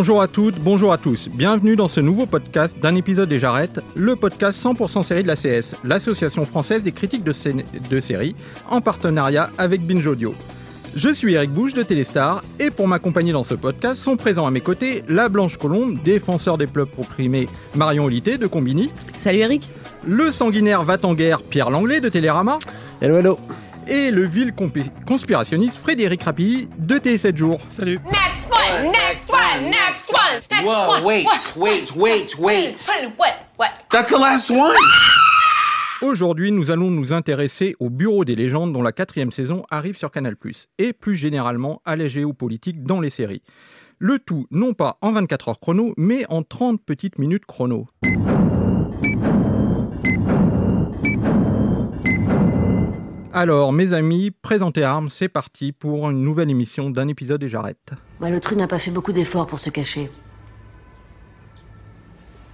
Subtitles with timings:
[0.00, 1.28] Bonjour à toutes, bonjour à tous.
[1.28, 5.36] Bienvenue dans ce nouveau podcast d'un épisode des Jarrettes, le podcast 100% série de la
[5.36, 7.54] CS, l'association française des critiques de, sé-
[7.90, 8.34] de séries,
[8.70, 10.34] en partenariat avec Binge Audio.
[10.96, 14.50] Je suis Eric Bouche de Téléstar et pour m'accompagner dans ce podcast sont présents à
[14.50, 17.46] mes côtés la Blanche Colombe, défenseur des peuples opprimés
[17.76, 18.88] Marion Olité de Combini,
[19.18, 19.68] Salut Eric
[20.08, 22.58] le sanguinaire va-t-en-guerre Pierre Langlais de Télérama
[23.02, 23.38] Hello, hello.
[23.86, 24.54] et le vil
[25.06, 27.58] conspirationniste Frédéric Rapilly de T7 Jours.
[28.50, 31.04] Next one, next one, next one, next Whoa, one.
[31.04, 32.86] wait, what, wait, wait, wait.
[32.86, 33.70] What, what, what?
[33.90, 34.72] That's the last one.
[36.02, 40.10] Aujourd'hui, nous allons nous intéresser au Bureau des légendes dont la quatrième saison arrive sur
[40.10, 40.34] Canal+,
[40.78, 43.42] et plus généralement à la géopolitique dans les séries.
[43.98, 47.86] Le tout non pas en 24 heures chrono, mais en 30 petites minutes chrono.
[53.32, 57.92] Alors, mes amis, présentez armes, c'est parti pour une nouvelle émission d'un épisode des Jarrettes.
[58.18, 60.10] Malotru n'a pas fait beaucoup d'efforts pour se cacher.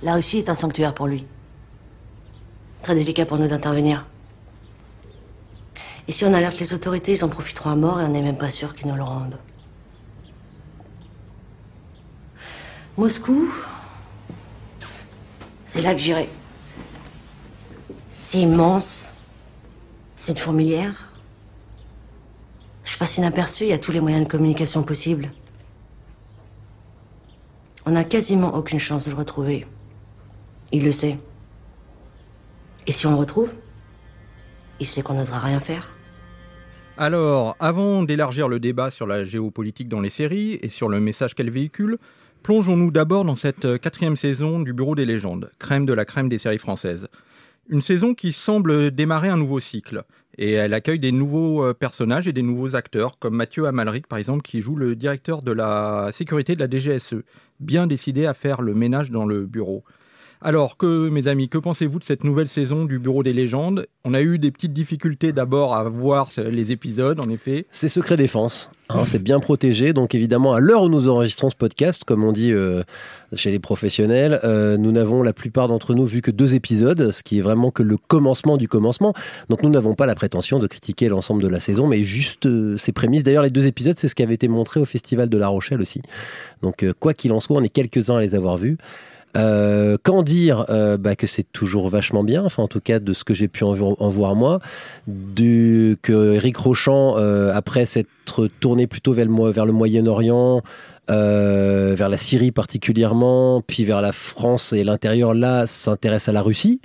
[0.03, 1.25] La Russie est un sanctuaire pour lui.
[2.83, 4.05] Très délicat pour nous d'intervenir.
[6.09, 8.37] Et si on alerte les autorités, ils en profiteront à mort et on n'est même
[8.37, 9.39] pas sûr qu'ils nous le rendent.
[12.99, 13.51] Moscou,
[15.65, 16.29] c'est là que j'irai.
[18.21, 19.16] C'est immense.
[20.17, 21.12] C'est une fourmilière.
[22.84, 25.31] Je passe inaperçu, il y a tous les moyens de communication possibles.
[27.84, 29.67] On n'a quasiment aucune chance de le retrouver.
[30.73, 31.19] Il le sait.
[32.86, 33.53] Et si on le retrouve,
[34.81, 35.91] il sait qu'on n'osera rien faire.
[36.96, 41.35] Alors, avant d'élargir le débat sur la géopolitique dans les séries et sur le message
[41.35, 41.98] qu'elle véhicule,
[42.42, 46.39] plongeons-nous d'abord dans cette quatrième saison du Bureau des légendes, crème de la crème des
[46.39, 47.08] séries françaises.
[47.69, 50.05] Une saison qui semble démarrer un nouveau cycle,
[50.39, 54.19] et elle accueille des nouveaux euh, personnages et des nouveaux acteurs, comme Mathieu Amalric par
[54.19, 57.25] exemple, qui joue le directeur de la sécurité de la DGSE,
[57.59, 59.83] bien décidé à faire le ménage dans le bureau.
[60.42, 63.86] Alors que, mes amis, que pensez-vous de cette nouvelle saison du Bureau des légendes?
[64.05, 67.67] On a eu des petites difficultés d'abord à voir les épisodes, en effet.
[67.70, 68.70] C'est secret défense.
[68.91, 69.92] hein, c'est bien protégé.
[69.92, 72.83] Donc évidemment, à l'heure où nous enregistrons ce podcast, comme on dit euh,
[73.35, 77.23] chez les professionnels, euh, nous n'avons la plupart d'entre nous vu que deux épisodes, ce
[77.23, 79.14] qui est vraiment que le commencement du commencement.
[79.48, 82.77] Donc nous n'avons pas la prétention de critiquer l'ensemble de la saison, mais juste euh,
[82.77, 83.24] ses prémices.
[83.24, 85.80] D'ailleurs, les deux épisodes, c'est ce qui avait été montré au Festival de La Rochelle
[85.80, 86.03] aussi.
[86.63, 88.77] Donc euh, quoi qu'il en soit, on est quelques-uns à les avoir vus.
[89.36, 93.13] Euh, Qu'en dire euh, bah, que c'est toujours vachement bien, enfin en tout cas de
[93.13, 94.61] ce que j'ai pu en, vo- en voir moi,
[95.07, 100.63] du, que Eric Rochant, euh, après s'être tourné plutôt vers le, vers le Moyen-Orient,
[101.11, 106.42] euh, vers la Syrie particulièrement, puis vers la France et l'intérieur, là s'intéresse à la
[106.42, 106.80] Russie.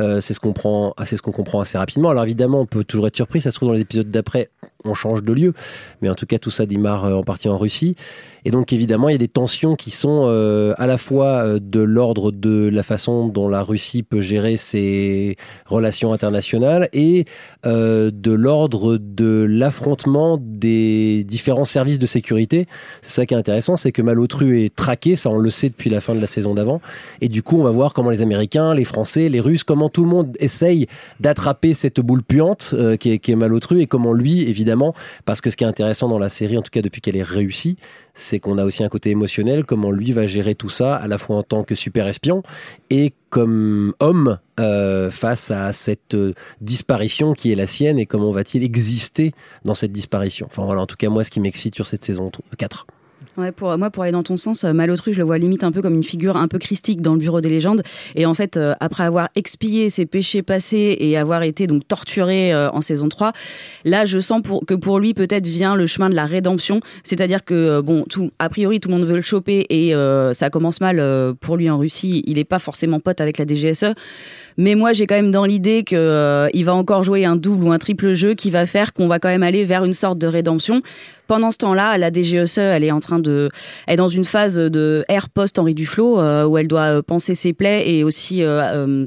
[0.00, 2.10] Euh, c'est ce qu'on comprend assez rapidement.
[2.10, 3.40] Alors évidemment, on peut toujours être surpris.
[3.40, 4.50] Ça se trouve dans les épisodes d'après,
[4.84, 5.52] on change de lieu,
[6.00, 7.96] mais en tout cas tout ça démarre euh, en partie en Russie.
[8.44, 11.80] Et donc évidemment, il y a des tensions qui sont euh, à la fois de
[11.80, 15.36] l'ordre de la façon dont la Russie peut gérer ses
[15.66, 17.24] relations internationales et
[17.64, 22.66] de l'ordre de l'affrontement des différents services de sécurité.
[23.02, 25.90] C'est ça qui est intéressant, c'est que Malotru est traqué, ça on le sait depuis
[25.90, 26.80] la fin de la saison d'avant.
[27.20, 30.04] Et du coup, on va voir comment les Américains, les Français, les Russes, comment tout
[30.04, 30.86] le monde essaye
[31.20, 35.50] d'attraper cette boule puante euh, qui, est, qui Malotru et comment lui, évidemment, parce que
[35.50, 37.76] ce qui est intéressant dans la série, en tout cas depuis qu'elle est réussie,
[38.14, 41.18] c'est qu'on a aussi un côté émotionnel, comment lui va gérer tout ça, à la
[41.18, 42.42] fois en tant que super espion
[42.88, 46.32] et comme homme euh, face à cette euh,
[46.62, 50.46] disparition qui est la sienne et comment va-t-il exister dans cette disparition.
[50.50, 52.86] Enfin voilà, en tout cas moi, ce qui m'excite sur cette saison 4.
[53.38, 55.70] Ouais, pour moi, pour aller dans ton sens, euh, Malotru, je le vois limite un
[55.70, 57.82] peu comme une figure un peu christique dans le bureau des légendes.
[58.14, 62.54] Et en fait, euh, après avoir expié ses péchés passés et avoir été donc torturé
[62.54, 63.32] euh, en saison 3,
[63.84, 66.80] là, je sens que pour lui, peut-être vient le chemin de la rédemption.
[67.04, 69.92] C'est-à-dire que, bon, tout, a priori, tout le monde veut le choper et
[70.32, 72.22] ça commence mal pour lui en Russie.
[72.26, 73.94] Il n'est pas forcément pote avec la DGSE.
[74.58, 77.64] Mais moi, j'ai quand même dans l'idée que euh, il va encore jouer un double
[77.64, 80.18] ou un triple jeu qui va faire qu'on va quand même aller vers une sorte
[80.18, 80.82] de rédemption.
[81.26, 83.50] Pendant ce temps-là, la DGSE, elle est en train de,
[83.86, 87.02] elle est dans une phase de air post Henri Duflo euh, où elle doit euh,
[87.02, 89.06] penser ses plaies et aussi euh,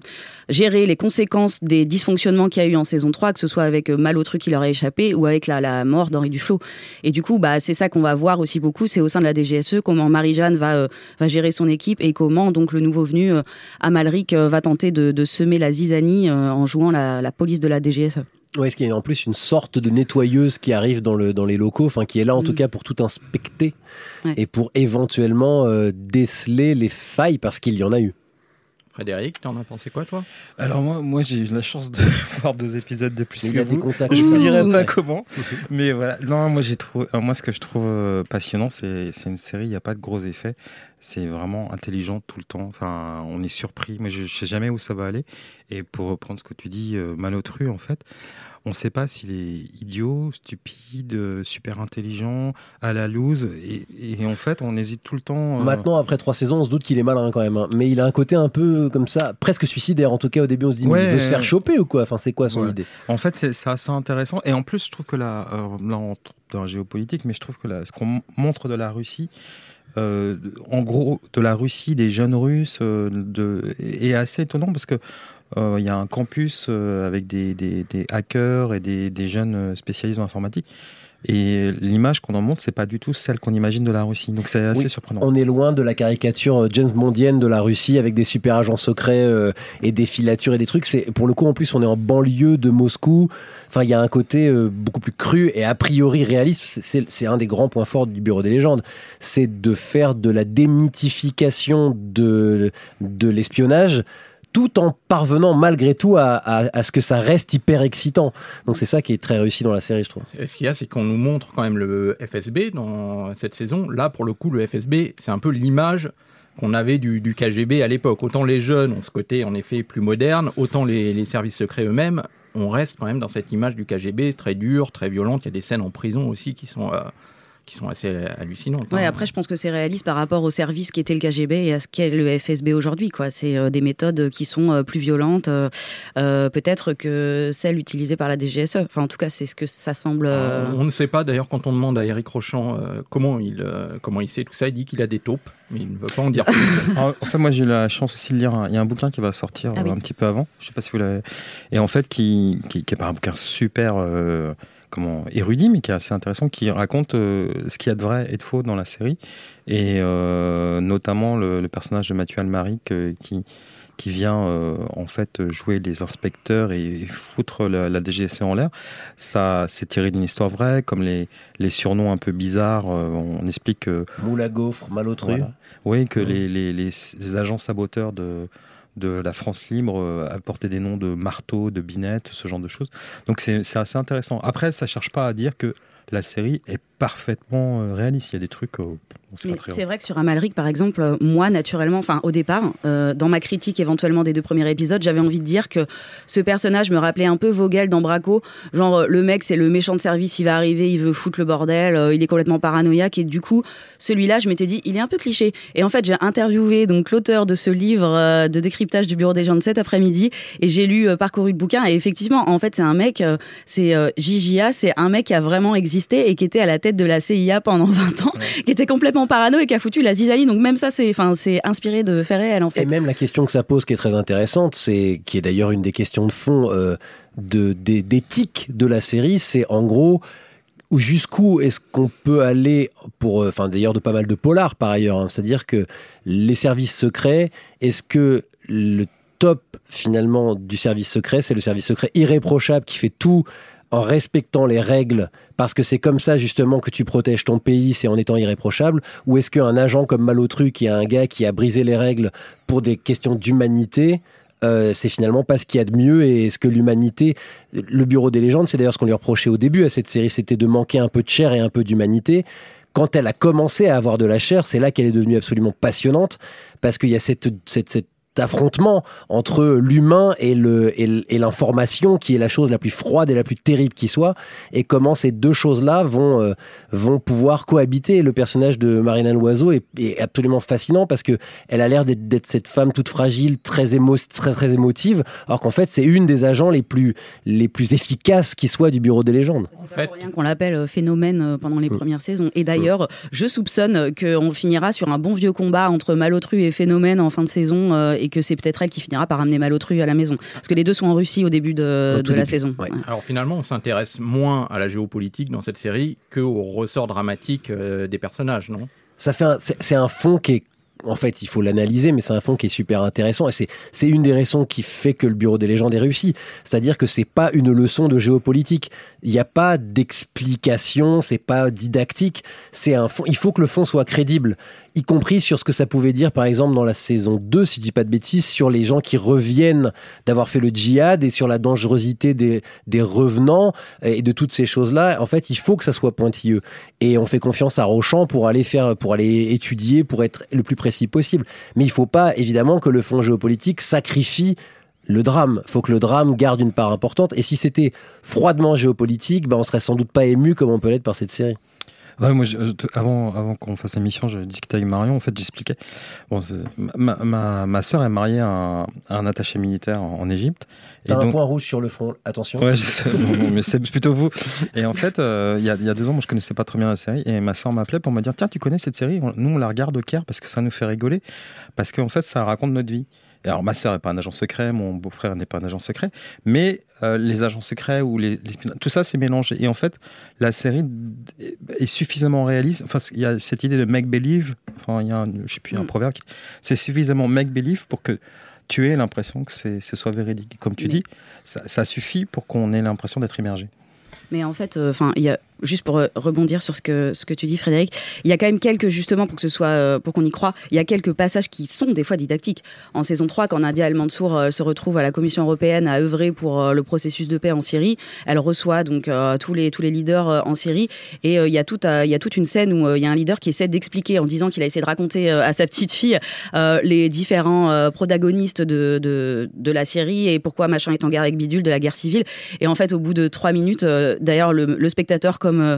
[0.49, 3.63] gérer les conséquences des dysfonctionnements qu'il y a eu en saison 3, que ce soit
[3.63, 6.59] avec Malotru qui leur a échappé ou avec la, mort d'Henri Duflo.
[7.03, 9.25] Et du coup, bah, c'est ça qu'on va voir aussi beaucoup, c'est au sein de
[9.25, 10.87] la DGSE comment Marie-Jeanne va,
[11.21, 13.31] gérer son équipe et comment donc le nouveau venu,
[13.79, 18.23] Amalric, va tenter de, semer la zizanie en jouant la police de la DGSE.
[18.57, 21.33] Ouais, est-ce qu'il y a en plus une sorte de nettoyeuse qui arrive dans, le,
[21.33, 22.45] dans les locaux, enfin qui est là en Mm.
[22.45, 23.75] tout cas pour tout inspecter
[24.25, 24.33] Ouais.
[24.37, 28.13] et pour éventuellement euh, déceler les failles parce qu'il y en a eu.
[28.99, 30.23] Frédéric, t'en as pensé quoi, toi?
[30.57, 32.01] Alors moi, moi j'ai eu la chance de
[32.41, 33.79] voir deux épisodes de plus Il que a des vous.
[33.79, 35.25] contacts, Je vous dirai pas comment,
[35.69, 36.17] mais voilà.
[36.21, 37.05] Non, moi j'ai trouvé.
[37.13, 39.63] euh, moi, ce que je trouve euh, passionnant, c'est c'est une série.
[39.65, 40.55] Il n'y a pas de gros effets.
[40.99, 42.63] C'est vraiment intelligent tout le temps.
[42.67, 43.97] Enfin, on est surpris.
[44.01, 45.23] Mais je, je sais jamais où ça va aller.
[45.69, 48.01] Et pour reprendre ce que tu dis, euh, Malotru, en fait,
[48.65, 53.45] on ne sait pas s'il est idiot, stupide, euh, super intelligent, à la loose.
[53.63, 53.85] Et,
[54.21, 55.59] et en fait, on hésite tout le temps.
[55.59, 57.57] euh, Maintenant, après trois saisons, on se doute qu'il est malin quand même.
[57.57, 57.69] hein.
[57.75, 60.11] Mais il a un côté un peu comme ça, presque suicidaire.
[60.11, 61.05] En tout cas, au début, on se dit, mais Ouais.
[61.05, 62.01] il veut se faire choper ou quoi?
[62.03, 62.69] Enfin, c'est quoi son Ouais.
[62.71, 62.85] idée?
[63.07, 64.41] En fait, c'est assez intéressant.
[64.45, 66.15] Et en plus, je trouve que là, euh, là on
[66.51, 69.29] dans la géopolitique, mais je trouve que là, ce qu'on montre de la Russie,
[69.97, 70.37] euh,
[70.71, 74.95] en gros, de la Russie, des jeunes Russes, euh, de, est assez étonnant parce que
[75.57, 79.55] il y a un campus euh, avec des, des, des hackers et des, des jeunes
[79.55, 80.65] euh, spécialistes en informatique.
[81.27, 84.31] Et l'image qu'on en montre, c'est pas du tout celle qu'on imagine de la Russie.
[84.31, 85.19] Donc c'est assez Oui, surprenant.
[85.21, 88.55] On est loin de la caricature euh, James Bondienne de la Russie avec des super
[88.55, 89.51] agents secrets euh,
[89.83, 90.85] et des filatures et des trucs.
[90.85, 93.27] C'est pour le coup en plus on est en banlieue de Moscou.
[93.67, 96.79] Enfin il y a un côté euh, beaucoup plus cru et a priori réaliste.
[96.81, 98.81] C'est un des grands points forts du Bureau des légendes,
[99.19, 104.05] c'est de faire de la démythification de de l'espionnage
[104.59, 108.33] tout en parvenant malgré tout à, ce que ça reste hyper excitant.
[108.65, 110.23] Donc c'est ça qui est très réussi dans la série, je trouve.
[110.37, 113.55] Et Ce qu'il y a, c'est qu'on nous montre quand même le FSB dans cette
[113.55, 113.89] saison.
[113.89, 116.11] Là, pour le coup, le FSB, c'est un peu l'image
[116.59, 118.21] qu'on avait du, KGB à l'époque.
[118.21, 121.85] Autant les jeunes ont ce côté, en effet, plus moderne, autant les, les services secrets
[121.85, 122.21] eux-mêmes,
[122.53, 125.43] on reste quand même dans cette image du KGB très dure, très violente.
[125.43, 126.99] Il y a des scènes en prison aussi qui sont, euh,
[127.69, 128.91] qui sont assez hallucinantes.
[128.91, 129.09] Ouais, hein.
[129.09, 131.73] après, je pense que c'est réaliste par rapport au service qui était le KGB et
[131.73, 133.09] à ce qu'est le FSB aujourd'hui.
[133.09, 133.29] quoi.
[133.29, 138.27] C'est euh, des méthodes qui sont euh, plus violentes, euh, peut-être que celles utilisées par
[138.27, 138.77] la DGSE.
[138.77, 140.25] Enfin, en tout cas, c'est ce que ça semble.
[140.25, 143.39] euh, Euh, on ne sait pas d'ailleurs quand on demande à Eric Rochant euh, comment,
[143.39, 145.91] il, euh, comment il sait tout ça, il dit qu'il a des taupes, mais il
[145.91, 146.97] ne veut pas en dire plus.
[146.97, 148.53] En en fait, moi, j'ai eu la chance aussi de lire.
[148.55, 149.91] un- Il y a un bouquin qui va sortir Ah oui.
[149.91, 150.47] un petit peu avant.
[150.59, 151.21] Je sais pas si vous l'avez.
[151.71, 153.95] Et en fait, qui, qui, qui est pas un bouquin super.
[154.89, 158.03] Comment érudit mais qui est assez intéressant qui raconte euh, ce qu'il y a de
[158.03, 159.17] vrai et de faux dans la série
[159.67, 163.45] et euh, notamment le, le personnage de Mathieu Almaric euh, qui
[163.97, 168.69] qui vient euh, en fait jouer les inspecteurs et foutre la, la DGSE en l'air.
[169.17, 171.27] Ça, c'est tiré d'une histoire vraie, comme les,
[171.59, 172.85] les surnoms un peu bizarres.
[172.85, 175.31] on explique que Moule à gaufre, malotru.
[175.31, 175.51] voilà.
[175.83, 178.47] Oui, que les, les, les agents saboteurs de,
[178.99, 182.67] de la France libre euh, apportaient des noms de marteau, de binette, ce genre de
[182.67, 182.89] choses.
[183.25, 184.39] Donc c'est c'est assez intéressant.
[184.39, 185.73] Après, ça cherche pas à dire que
[186.11, 188.31] la série est parfaitement euh, réaliste.
[188.31, 188.95] Il y a des trucs, euh,
[189.35, 193.29] c'est vrai que sur Amalric, par exemple, euh, moi, naturellement, enfin, au départ, euh, dans
[193.29, 195.85] ma critique éventuellement des deux premiers épisodes, j'avais envie de dire que
[196.25, 198.41] ce personnage me rappelait un peu Vogel dans Braco.
[198.73, 201.45] Genre, le mec, c'est le méchant de service, il va arriver, il veut foutre le
[201.45, 203.19] bordel, euh, il est complètement paranoïaque.
[203.19, 203.61] Et du coup,
[203.99, 205.53] celui-là, je m'étais dit, il est un peu cliché.
[205.75, 209.43] Et en fait, j'ai interviewé donc l'auteur de ce livre de décryptage du bureau des
[209.43, 211.85] gens de cet après-midi et j'ai lu, parcouru le bouquin.
[211.85, 213.23] Et effectivement, en fait, c'est un mec,
[213.65, 216.88] c'est JJA, c'est un mec qui a vraiment existé et qui était à la tête
[216.97, 218.33] de la CIA pendant 20 ans,
[218.65, 220.45] qui était complètement parano et qui a foutu la zizanie.
[220.45, 222.81] Donc même ça, c'est, enfin, c'est inspiré de faits réels en fait.
[222.81, 225.71] Et même la question que ça pose, qui est très intéressante, c'est qui est d'ailleurs
[225.71, 226.95] une des questions de fond euh,
[227.37, 230.21] de des- d'éthique de la série, c'est en gros
[230.91, 234.75] où jusqu'où est-ce qu'on peut aller pour, euh, enfin d'ailleurs de pas mal de polars
[234.75, 235.27] par ailleurs, hein.
[235.29, 235.85] c'est-à-dire que
[236.25, 239.05] les services secrets, est-ce que le
[239.37, 243.43] top finalement du service secret, c'est le service secret irréprochable qui fait tout
[243.91, 247.93] en respectant les règles, parce que c'est comme ça justement que tu protèges ton pays,
[247.93, 251.45] c'est en étant irréprochable, ou est-ce qu'un agent comme Malotru, qui est un gars qui
[251.45, 252.31] a brisé les règles
[252.67, 254.21] pour des questions d'humanité,
[254.63, 257.35] euh, c'est finalement pas ce qu'il y a de mieux, et est-ce que l'humanité,
[257.71, 260.29] le Bureau des légendes, c'est d'ailleurs ce qu'on lui reprochait au début à cette série,
[260.29, 262.45] c'était de manquer un peu de chair et un peu d'humanité.
[262.93, 265.73] Quand elle a commencé à avoir de la chair, c'est là qu'elle est devenue absolument
[265.79, 266.39] passionnante,
[266.81, 268.07] parce qu'il y a cette, cette, cette
[268.39, 273.43] cet affrontement entre l'humain et l'information qui est la chose la plus froide et la
[273.43, 274.33] plus terrible qui soit
[274.71, 276.53] et comment ces deux choses-là vont euh,
[276.91, 278.21] vont pouvoir cohabiter.
[278.21, 282.45] Le personnage de Marina Loiseau est, est absolument fascinant parce que elle a l'air d'être
[282.45, 286.45] cette femme toute fragile très émo très très émotive alors qu'en fait c'est une des
[286.45, 287.15] agents les plus
[287.45, 289.67] les plus efficaces qui soit du bureau des légendes.
[289.75, 292.51] C'est pas pour rien qu'on l'appelle euh, phénomène euh, pendant les premières saisons.
[292.55, 297.19] Et d'ailleurs, je soupçonne qu'on finira sur un bon vieux combat entre Malotru et Phénomène
[297.19, 300.01] en fin de saison euh, et que c'est peut-être elle qui finira par amener Malotru
[300.01, 300.37] à la maison.
[300.53, 302.49] Parce que les deux sont en Russie au début de, Au tout de la début,
[302.49, 302.75] saison.
[302.77, 302.91] ouais.
[302.91, 302.97] Ouais.
[303.07, 307.69] Alors finalement, on s'intéresse moins à la géopolitique dans cette série que au ressort dramatique
[307.71, 308.87] euh, des personnages, non?
[309.17, 310.63] Ça fait c'est un fond qui est
[311.05, 313.51] en fait, il faut l'analyser, mais c'est un fond qui est super intéressant et
[313.91, 316.33] c'est une des raisons qui fait que le Bureau des légendes est réussi.
[316.65, 318.91] C'est-à-dire que c'est pas une leçon de géopolitique.
[319.23, 322.43] Il n'y a pas d'explication, c'est pas didactique.
[322.73, 323.23] C'est un fond.
[323.27, 324.57] Il faut que le fond soit crédible,
[324.95, 327.79] y compris sur ce que ça pouvait dire, par exemple, dans la saison 2, si
[327.79, 329.93] je dis pas de bêtises, sur les gens qui reviennent
[330.25, 332.61] d'avoir fait le djihad et sur la dangerosité des,
[333.01, 335.21] revenants et de toutes ces choses-là.
[335.21, 336.61] En fait, il faut que ça soit pointilleux.
[336.99, 340.63] Et on fait confiance à Rochant pour aller faire, pour aller étudier, pour être le
[340.63, 341.45] plus précis possible.
[341.75, 344.55] Mais il faut pas, évidemment, que le fond géopolitique sacrifie
[345.09, 345.63] le drame.
[345.65, 347.33] faut que le drame garde une part importante.
[347.35, 347.91] Et si c'était
[348.21, 351.31] froidement géopolitique, ben on serait sans doute pas ému comme on peut l'être par cette
[351.31, 351.55] série.
[352.19, 355.15] Ouais, moi, euh, avant, avant qu'on fasse l'émission, je discutais avec Marion.
[355.15, 355.75] En fait, j'expliquais.
[356.29, 356.41] Bon,
[356.95, 360.67] ma, ma, ma sœur est mariée à un, à un attaché militaire en, en Égypte.
[361.05, 362.13] T'as un point rouge sur le front.
[362.25, 362.59] Attention.
[362.59, 363.09] Ouais, sais,
[363.51, 364.29] mais c'est plutôt vous.
[364.75, 366.53] Et en fait, euh, il y, a, il y a deux ans, moi, je connaissais
[366.53, 368.77] pas très bien la série, et ma soeur m'appelait pour me dire, tiens, tu connais
[368.77, 369.19] cette série?
[369.35, 371.21] Nous, on la regarde au Caire parce que ça nous fait rigoler,
[371.75, 373.05] parce qu'en fait, ça raconte notre vie.
[373.45, 375.79] Et alors, ma sœur n'est pas un agent secret, mon beau-frère n'est pas un agent
[375.79, 376.11] secret,
[376.43, 379.55] mais euh, les agents secrets ou les, les- tout ça, c'est mélangé.
[379.63, 379.95] Et en fait,
[380.41, 380.83] la série
[381.39, 382.81] est- suffisamment réaliste.
[382.83, 384.55] Enfin, il y a cette idée de make believe.
[384.75, 385.87] Enfin, il y a, un, je sais plus, un Mm.
[385.87, 386.13] proverbe.
[386.13, 386.23] qui-
[386.61, 388.19] C'est suffisamment make believe pour que
[388.67, 390.57] tu aies l'impression que c'est, ce soit véridique.
[390.59, 391.03] Comme tu Mais- dis,
[391.45, 393.69] ça, ça suffit pour qu'on ait l'impression d'être immergé.
[394.31, 397.11] Mais en fait, euh, enfin, il y a juste pour euh, rebondir sur ce que
[397.13, 399.49] ce que tu dis, Frédéric, il y a quand même quelques justement pour que ce
[399.49, 402.17] soit euh, pour qu'on y croit, il y a quelques passages qui sont des fois
[402.17, 402.63] didactiques.
[402.93, 405.99] En saison 3, quand Nadia El Mansour euh, se retrouve à la Commission européenne à
[405.99, 409.91] œuvrer pour le processus de paix en Syrie, elle reçoit donc tous les tous les
[409.91, 410.89] leaders en Syrie
[411.23, 411.63] et il y a
[412.03, 414.19] il y a toute une scène où il y a un leader qui essaie d'expliquer
[414.19, 416.19] en disant qu'il a essayé de raconter à sa petite fille
[416.83, 421.37] les différents protagonistes de, de de la Syrie et pourquoi machin est en guerre avec
[421.37, 422.23] bidule de la guerre civile
[422.59, 425.77] et en fait, au bout de trois minutes, d'ailleurs, le, le spectateur, comme euh,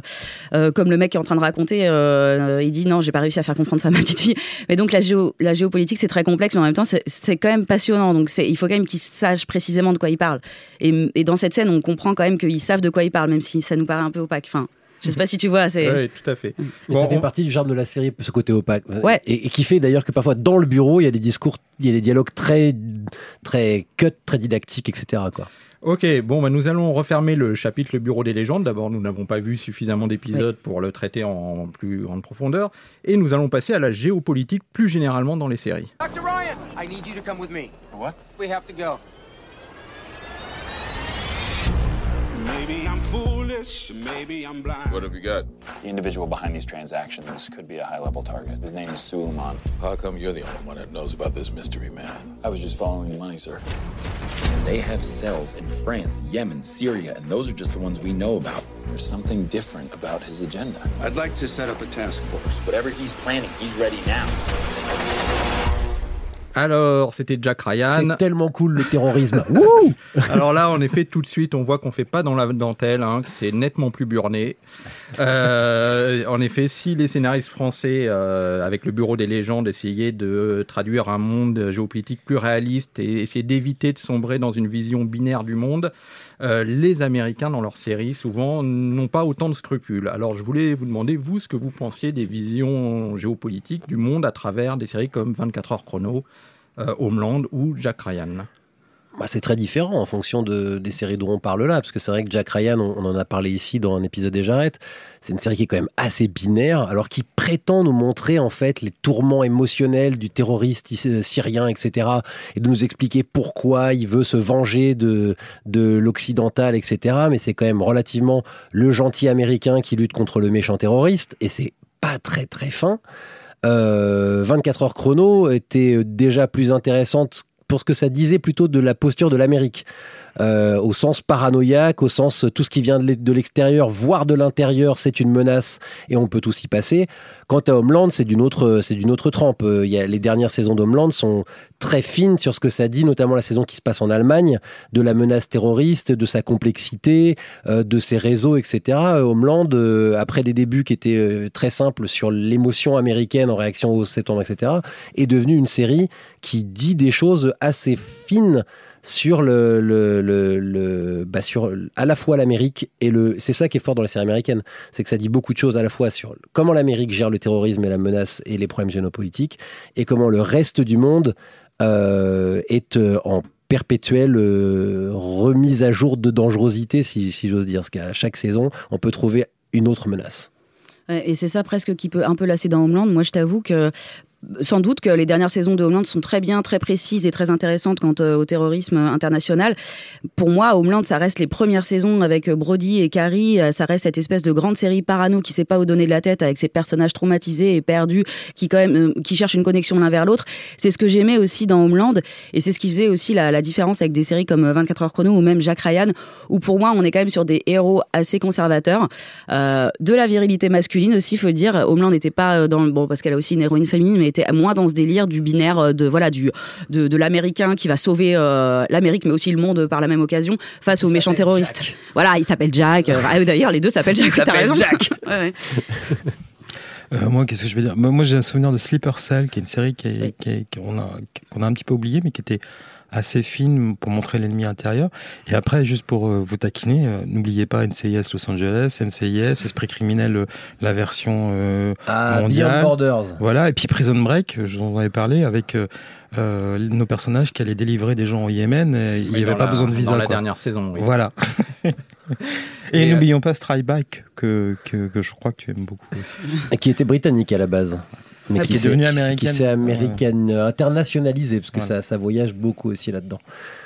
[0.54, 3.12] euh, comme le mec qui est en train de raconter, euh, il dit non, j'ai
[3.12, 4.36] pas réussi à faire comprendre ça à ma petite fille.
[4.70, 7.50] Mais donc la géo, la géopolitique, c'est très complexe, mais en même temps, c'est- quand
[7.50, 8.14] même passionnant.
[8.14, 10.42] Donc il faut quand même qu'ils sachent précisément de quoi ils parlent.
[10.80, 13.30] Et, et dans cette scène, on comprend quand même qu'ils savent de quoi ils parlent,
[13.30, 14.46] même si ça nous paraît un peu opaque.
[14.48, 14.68] Enfin,
[15.04, 15.90] je sais pas si tu vois, c'est.
[15.92, 16.54] Oui, tout à fait.
[16.60, 18.84] Mais Bon, ça fait on- partie du charme de la série, ce côté opaque.
[19.04, 19.20] Ouais.
[19.26, 21.58] Et, et qui fait d'ailleurs que parfois dans le bureau, il y a des discours,
[21.80, 22.76] il y a des dialogues très,
[23.44, 25.24] très cut, très didactiques, etc.
[25.34, 25.48] Quoi.
[25.84, 28.64] Ok, bon, bah, nous allons refermer le chapitre Le Bureau des légendes.
[28.64, 32.72] D'abord, nous n'avons pas vu suffisamment d'épisodes pour le traiter en plus grande profondeur.
[33.04, 35.92] Et nous allons passer à la géopolitique plus généralement dans les séries.
[36.00, 36.22] Dr.
[36.22, 37.72] Ryan, I need you to come with me.
[37.96, 38.14] What?
[38.40, 39.00] We have to go.
[42.46, 43.00] Maybe I'm
[43.64, 44.92] foolish, maybe I'm blind.
[44.92, 45.46] What have you got?
[45.82, 48.60] The individual behind these transactions could be a high level target.
[48.60, 49.58] His name is Suleiman.
[49.80, 52.40] How come you're the only one that knows about this mystery man?
[52.44, 53.62] I was just following the money, sir.
[54.66, 58.38] They have cells in France, Yemen, Syria, and those are just the ones we know
[58.38, 58.64] about.
[58.88, 60.88] There's something different about his agenda.
[61.00, 62.56] I'd like to set up a task force.
[62.66, 64.28] Whatever he's planning, he's ready now.
[66.56, 68.08] Alors, c'était Jack Ryan.
[68.10, 69.44] C'est tellement cool le terrorisme.
[69.50, 69.94] Wouh
[70.30, 73.04] Alors là, en effet, tout de suite, on voit qu'on fait pas dans la dentelle,
[73.04, 74.58] hein, que c'est nettement plus burné.
[75.20, 80.66] Euh, en effet, si les scénaristes français, euh, avec le Bureau des légendes, essayaient de
[80.68, 85.44] traduire un monde géopolitique plus réaliste et essayer d'éviter de sombrer dans une vision binaire
[85.44, 85.92] du monde,
[86.42, 90.08] euh, les Américains, dans leurs séries, souvent, n'ont pas autant de scrupules.
[90.08, 94.26] Alors, je voulais vous demander, vous, ce que vous pensiez des visions géopolitiques du monde
[94.26, 96.24] à travers des séries comme 24 heures chrono,
[96.80, 98.46] euh, Homeland ou Jack Ryan.
[99.20, 102.00] Bah, c'est très différent en fonction de, des séries dont on parle là, parce que
[102.00, 104.80] c'est vrai que Jack Ryan, on, en a parlé ici dans un épisode des Jarrettes,
[105.20, 108.50] c'est une série qui est quand même assez binaire, alors qui prétend nous montrer en
[108.50, 112.08] fait les tourments émotionnels du terroriste is- syrien, etc.,
[112.56, 117.54] et de nous expliquer pourquoi il veut se venger de, de l'occidental, etc., mais c'est
[117.54, 122.18] quand même relativement le gentil américain qui lutte contre le méchant terroriste, et c'est pas
[122.18, 123.00] très très fin.
[123.64, 128.82] Euh, 24 heures chrono était déjà plus intéressante pour ce que ça disait plutôt de
[128.82, 129.86] la posture de l'Amérique.
[130.40, 134.26] Euh, au sens paranoïaque, au sens tout ce qui vient de l'e- de l'extérieur, voire
[134.26, 137.08] de l'intérieur, c'est une menace et on peut tous y passer.
[137.48, 139.64] Quant à Homeland, c'est d'une autre, c'est d'une autre trempe.
[139.64, 141.44] Euh, il y a, les dernières saisons d'Homeland sont
[141.80, 144.60] très fines sur ce que ça dit, notamment la saison qui se passe en Allemagne,
[144.94, 147.36] de la menace terroriste, de sa complexité,
[147.68, 148.98] euh, de ses réseaux, etc.
[149.02, 153.56] Euh, Homeland, euh, après des débuts qui étaient euh, très simples sur l'émotion américaine en
[153.56, 154.74] réaction au septembre, etc.,
[155.16, 156.08] est devenue une série
[156.42, 158.64] qui dit des choses assez fines
[159.04, 163.78] sur le, le, le, bah sur à la fois l'Amérique et le c'est ça qui
[163.78, 165.90] est fort dans les séries américaines c'est que ça dit beaucoup de choses à la
[165.90, 169.58] fois sur comment l'Amérique gère le terrorisme et la menace et les problèmes géopolitiques
[169.96, 171.36] et comment le reste du monde
[171.82, 177.90] euh, est euh, en perpétuelle euh, remise à jour de dangerosité si, j'ose dire parce
[177.90, 180.52] qu'à chaque saison on peut trouver une autre menace
[181.10, 183.06] Et c'est ça presque qui peut un peu lasser dans Homeland.
[183.06, 183.92] Moi, je t'avoue que
[184.62, 187.50] sans doute que les dernières saisons de Homeland sont très bien, très précises et très
[187.50, 189.76] intéressantes quant euh, au terrorisme international.
[190.36, 193.62] Pour moi, Homeland, ça reste les premières saisons avec euh, Brody et Carrie.
[193.62, 196.10] Euh, Ça reste cette espèce de grande série parano qui sait pas où donner de
[196.10, 198.24] la tête avec ses personnages traumatisés et perdus
[198.56, 200.46] qui quand même qui cherchent une connexion l'un vers l'autre.
[200.78, 202.14] C'est ce que j'aimais aussi dans Homeland
[202.54, 205.14] et c'est ce qui faisait aussi la, différence avec des séries comme euh, 24 heures
[205.14, 206.08] chrono ou même Jack Ryan
[206.50, 209.08] où pour moi on est quand même sur des héros assez conservateurs,
[209.50, 211.76] de la virilité masculine aussi, faut le dire.
[211.88, 214.52] Homeland n'était pas dans le bon parce qu'elle a aussi une héroïne féminine, mais était
[214.52, 216.52] moins dans ce délire du binaire euh, de voilà du
[216.90, 220.22] de, de l'américain qui va sauver euh, l'Amérique, mais aussi le monde par la même
[220.22, 221.84] occasion face aux méchants terroristes.
[222.14, 223.10] Voilà, il s'appelle Jack.
[223.10, 224.32] Ah, D'ailleurs, les deux s'appellent Jack.
[224.38, 224.74] Il t'as.
[224.74, 225.10] Jack.
[225.28, 225.54] Ouais, ouais.
[227.14, 227.96] Euh, moi, qu'est-ce que je vais dire?
[227.98, 230.66] Moi, j'ai un souvenir de Sleeper Cell, qui est une série qui est- qui est-
[230.74, 231.10] qu'on a,
[231.50, 232.60] qu'on a un petit peu oubliée, mais qui était
[233.12, 235.10] assez fine pour montrer l'ennemi intérieur.
[235.48, 239.88] Et après, juste pour euh, vous taquiner, euh, n'oubliez pas NCIS Los Angeles, NCIS, Esprit
[239.88, 240.46] criminel, euh,
[240.80, 242.70] la version euh, Ah, mondiale.
[242.72, 243.26] Beyond Borders.
[243.40, 245.88] Voilà, et puis Prison Break, j'en avais parlé avec euh,
[246.38, 248.96] euh, nos personnages qui allaient délivrer des gens au Yémen.
[248.96, 250.12] et il n'y avait pas la- besoin de visa.
[250.12, 250.36] dans la quoi.
[250.36, 251.02] dernière saison, oui.
[251.04, 251.32] Voilà.
[251.84, 251.92] et
[252.94, 256.06] Et, euh, n'oublions pas Strike Back, que, que, que je crois que tu aimes beaucoup
[256.14, 256.78] aussi.
[256.78, 258.00] qui était britannique à la base
[258.52, 259.50] mais Ah, qui, qui est s'est- devenue américaine.
[259.50, 261.96] qui s'est américaine euh, internationalisée parce que Voilà.
[261.96, 263.40] ça, ça voyage beaucoup aussi là-dedans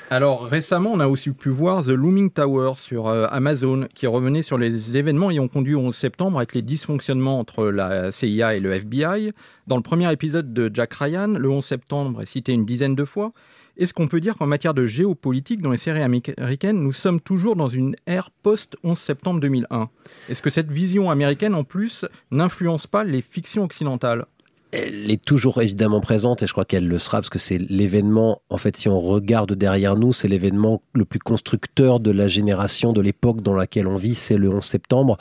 [0.10, 4.44] Alors récemment, on a aussi pu voir The Looming Tower sur euh, Amazon, qui revenait
[4.44, 8.60] sur les événements ayant conduit au 11 septembre avec les dysfonctionnements entre la CIA et
[8.60, 9.32] le FBI.
[9.68, 13.06] Dans le premier épisode de Jack Ryan, le 11 septembre est cité une dizaine de
[13.06, 13.32] fois.
[13.78, 17.58] Est-ce qu'on peut dire qu'en matière de géopolitique, dans les séries américaines, nous sommes toujours
[17.58, 19.90] dans une ère post-11 septembre 2001
[20.30, 24.28] Est-ce que cette vision américaine, en plus, n'influence pas les fictions occidentales?
[24.72, 28.42] Elle est toujours évidemment présente et je crois qu'elle le sera parce que c'est l'événement,
[28.50, 32.92] en fait, si on regarde derrière nous, c'est l'événement le plus constructeur de la génération,
[32.92, 35.18] de l'époque dans laquelle on vit, c'est le 11 septembre.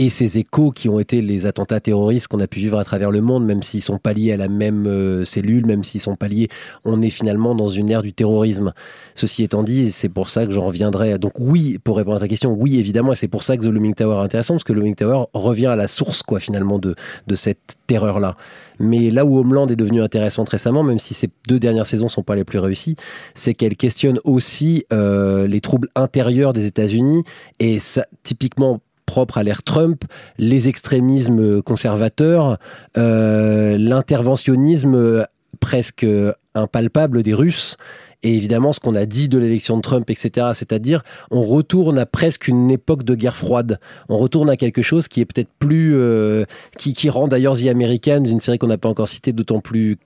[0.00, 3.10] Et ces échos qui ont été les attentats terroristes qu'on a pu vivre à travers
[3.10, 6.14] le monde, même s'ils sont pas liés à la même euh, cellule, même s'ils sont
[6.14, 6.48] pas liés,
[6.84, 8.72] on est finalement dans une ère du terrorisme.
[9.16, 11.18] Ceci étant dit, c'est pour ça que j'en reviendrai.
[11.18, 13.70] Donc oui, pour répondre à ta question, oui évidemment, et c'est pour ça que The
[13.72, 16.78] Looming Tower est intéressant, parce que The Looming Tower revient à la source, quoi, finalement,
[16.78, 16.94] de,
[17.26, 18.36] de cette terreur-là.
[18.78, 22.22] Mais là où Homeland est devenu intéressante récemment, même si ces deux dernières saisons sont
[22.22, 22.94] pas les plus réussies,
[23.34, 27.24] c'est qu'elle questionne aussi euh, les troubles intérieurs des États-Unis
[27.58, 30.04] et ça, typiquement propre à l'ère Trump,
[30.36, 32.58] les extrémismes conservateurs,
[32.98, 35.24] euh, l'interventionnisme
[35.60, 36.06] presque
[36.54, 37.78] impalpable des Russes.
[38.24, 42.06] Et évidemment, ce qu'on a dit de l'élection de Trump, etc., c'est-à-dire, on retourne à
[42.06, 43.78] presque une époque de guerre froide.
[44.08, 46.44] On retourne à quelque chose qui est peut-être plus, euh,
[46.76, 49.98] qui, qui rend d'ailleurs The Americans, une série qu'on n'a pas encore citée, d'autant plus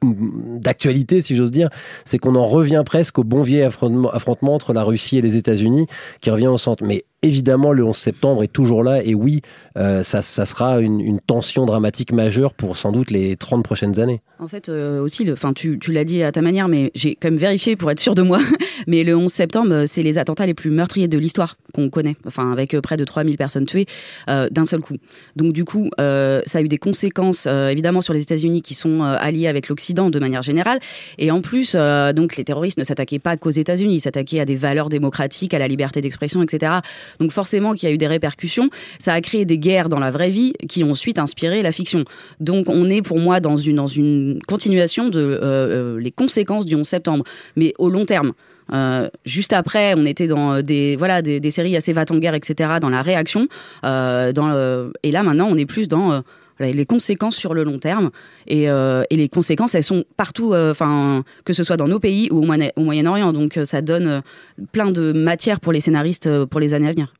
[0.00, 1.68] d'actualité, si j'ose dire.
[2.04, 5.36] C'est qu'on en revient presque au bon vieil affrontement, affrontement entre la Russie et les
[5.36, 5.88] États-Unis,
[6.20, 6.84] qui revient au centre.
[6.84, 9.42] Mais évidemment, le 11 septembre est toujours là, et oui,
[9.76, 14.20] euh, ça, sera une, tension dramatique majeure pour sans doute les 30 prochaines années.
[14.38, 17.28] En fait, euh, aussi, le, tu, tu l'as dit à ta manière, mais j'ai quand
[17.28, 18.38] même vérifié pour être sûr de moi.
[18.86, 22.16] mais le 11 septembre, euh, c'est les attentats les plus meurtriers de l'histoire qu'on connaît.
[22.26, 23.86] Enfin, avec près de 3000 personnes tuées
[24.26, 24.96] d'un seul coup.
[25.34, 29.48] Donc, du coup, ça a eu des conséquences, évidemment, sur les États-Unis qui sont alliés
[29.48, 30.78] avec l'Occident de manière générale.
[31.18, 31.74] Et en plus,
[32.14, 35.58] donc, les terroristes ne s'attaquaient pas qu'aux États-Unis, ils s'attaquaient à des valeurs démocratiques, à
[35.58, 36.80] la liberté d'expression, etc.
[37.20, 38.70] Donc, forcément, qu'il y a eu des répercussions.
[38.98, 42.04] Ça a créé des guerres dans la vraie vie qui ont ensuite inspiré la fiction.
[42.40, 46.66] Donc, on est pour moi dans une, dans une continuation de euh, euh, les conséquences
[46.66, 47.24] du 11 septembre,
[47.56, 48.32] mais au long terme.
[48.72, 52.74] Euh, juste après, on était dans des voilà des, séries assez va en guerre, etc.
[52.80, 53.46] Dans la réaction,
[53.84, 53.86] et
[55.12, 56.22] là maintenant, on est plus dans
[56.58, 58.10] les conséquences sur le long terme.
[58.46, 60.72] Et, euh, les conséquences, elles sont partout, euh,
[61.44, 63.32] que ce soit dans nos pays ou au, Moyen- au Moyen-Orient.
[63.32, 64.22] Donc euh, ça donne
[64.72, 67.12] plein de matière pour les scénaristes pour les années à venir.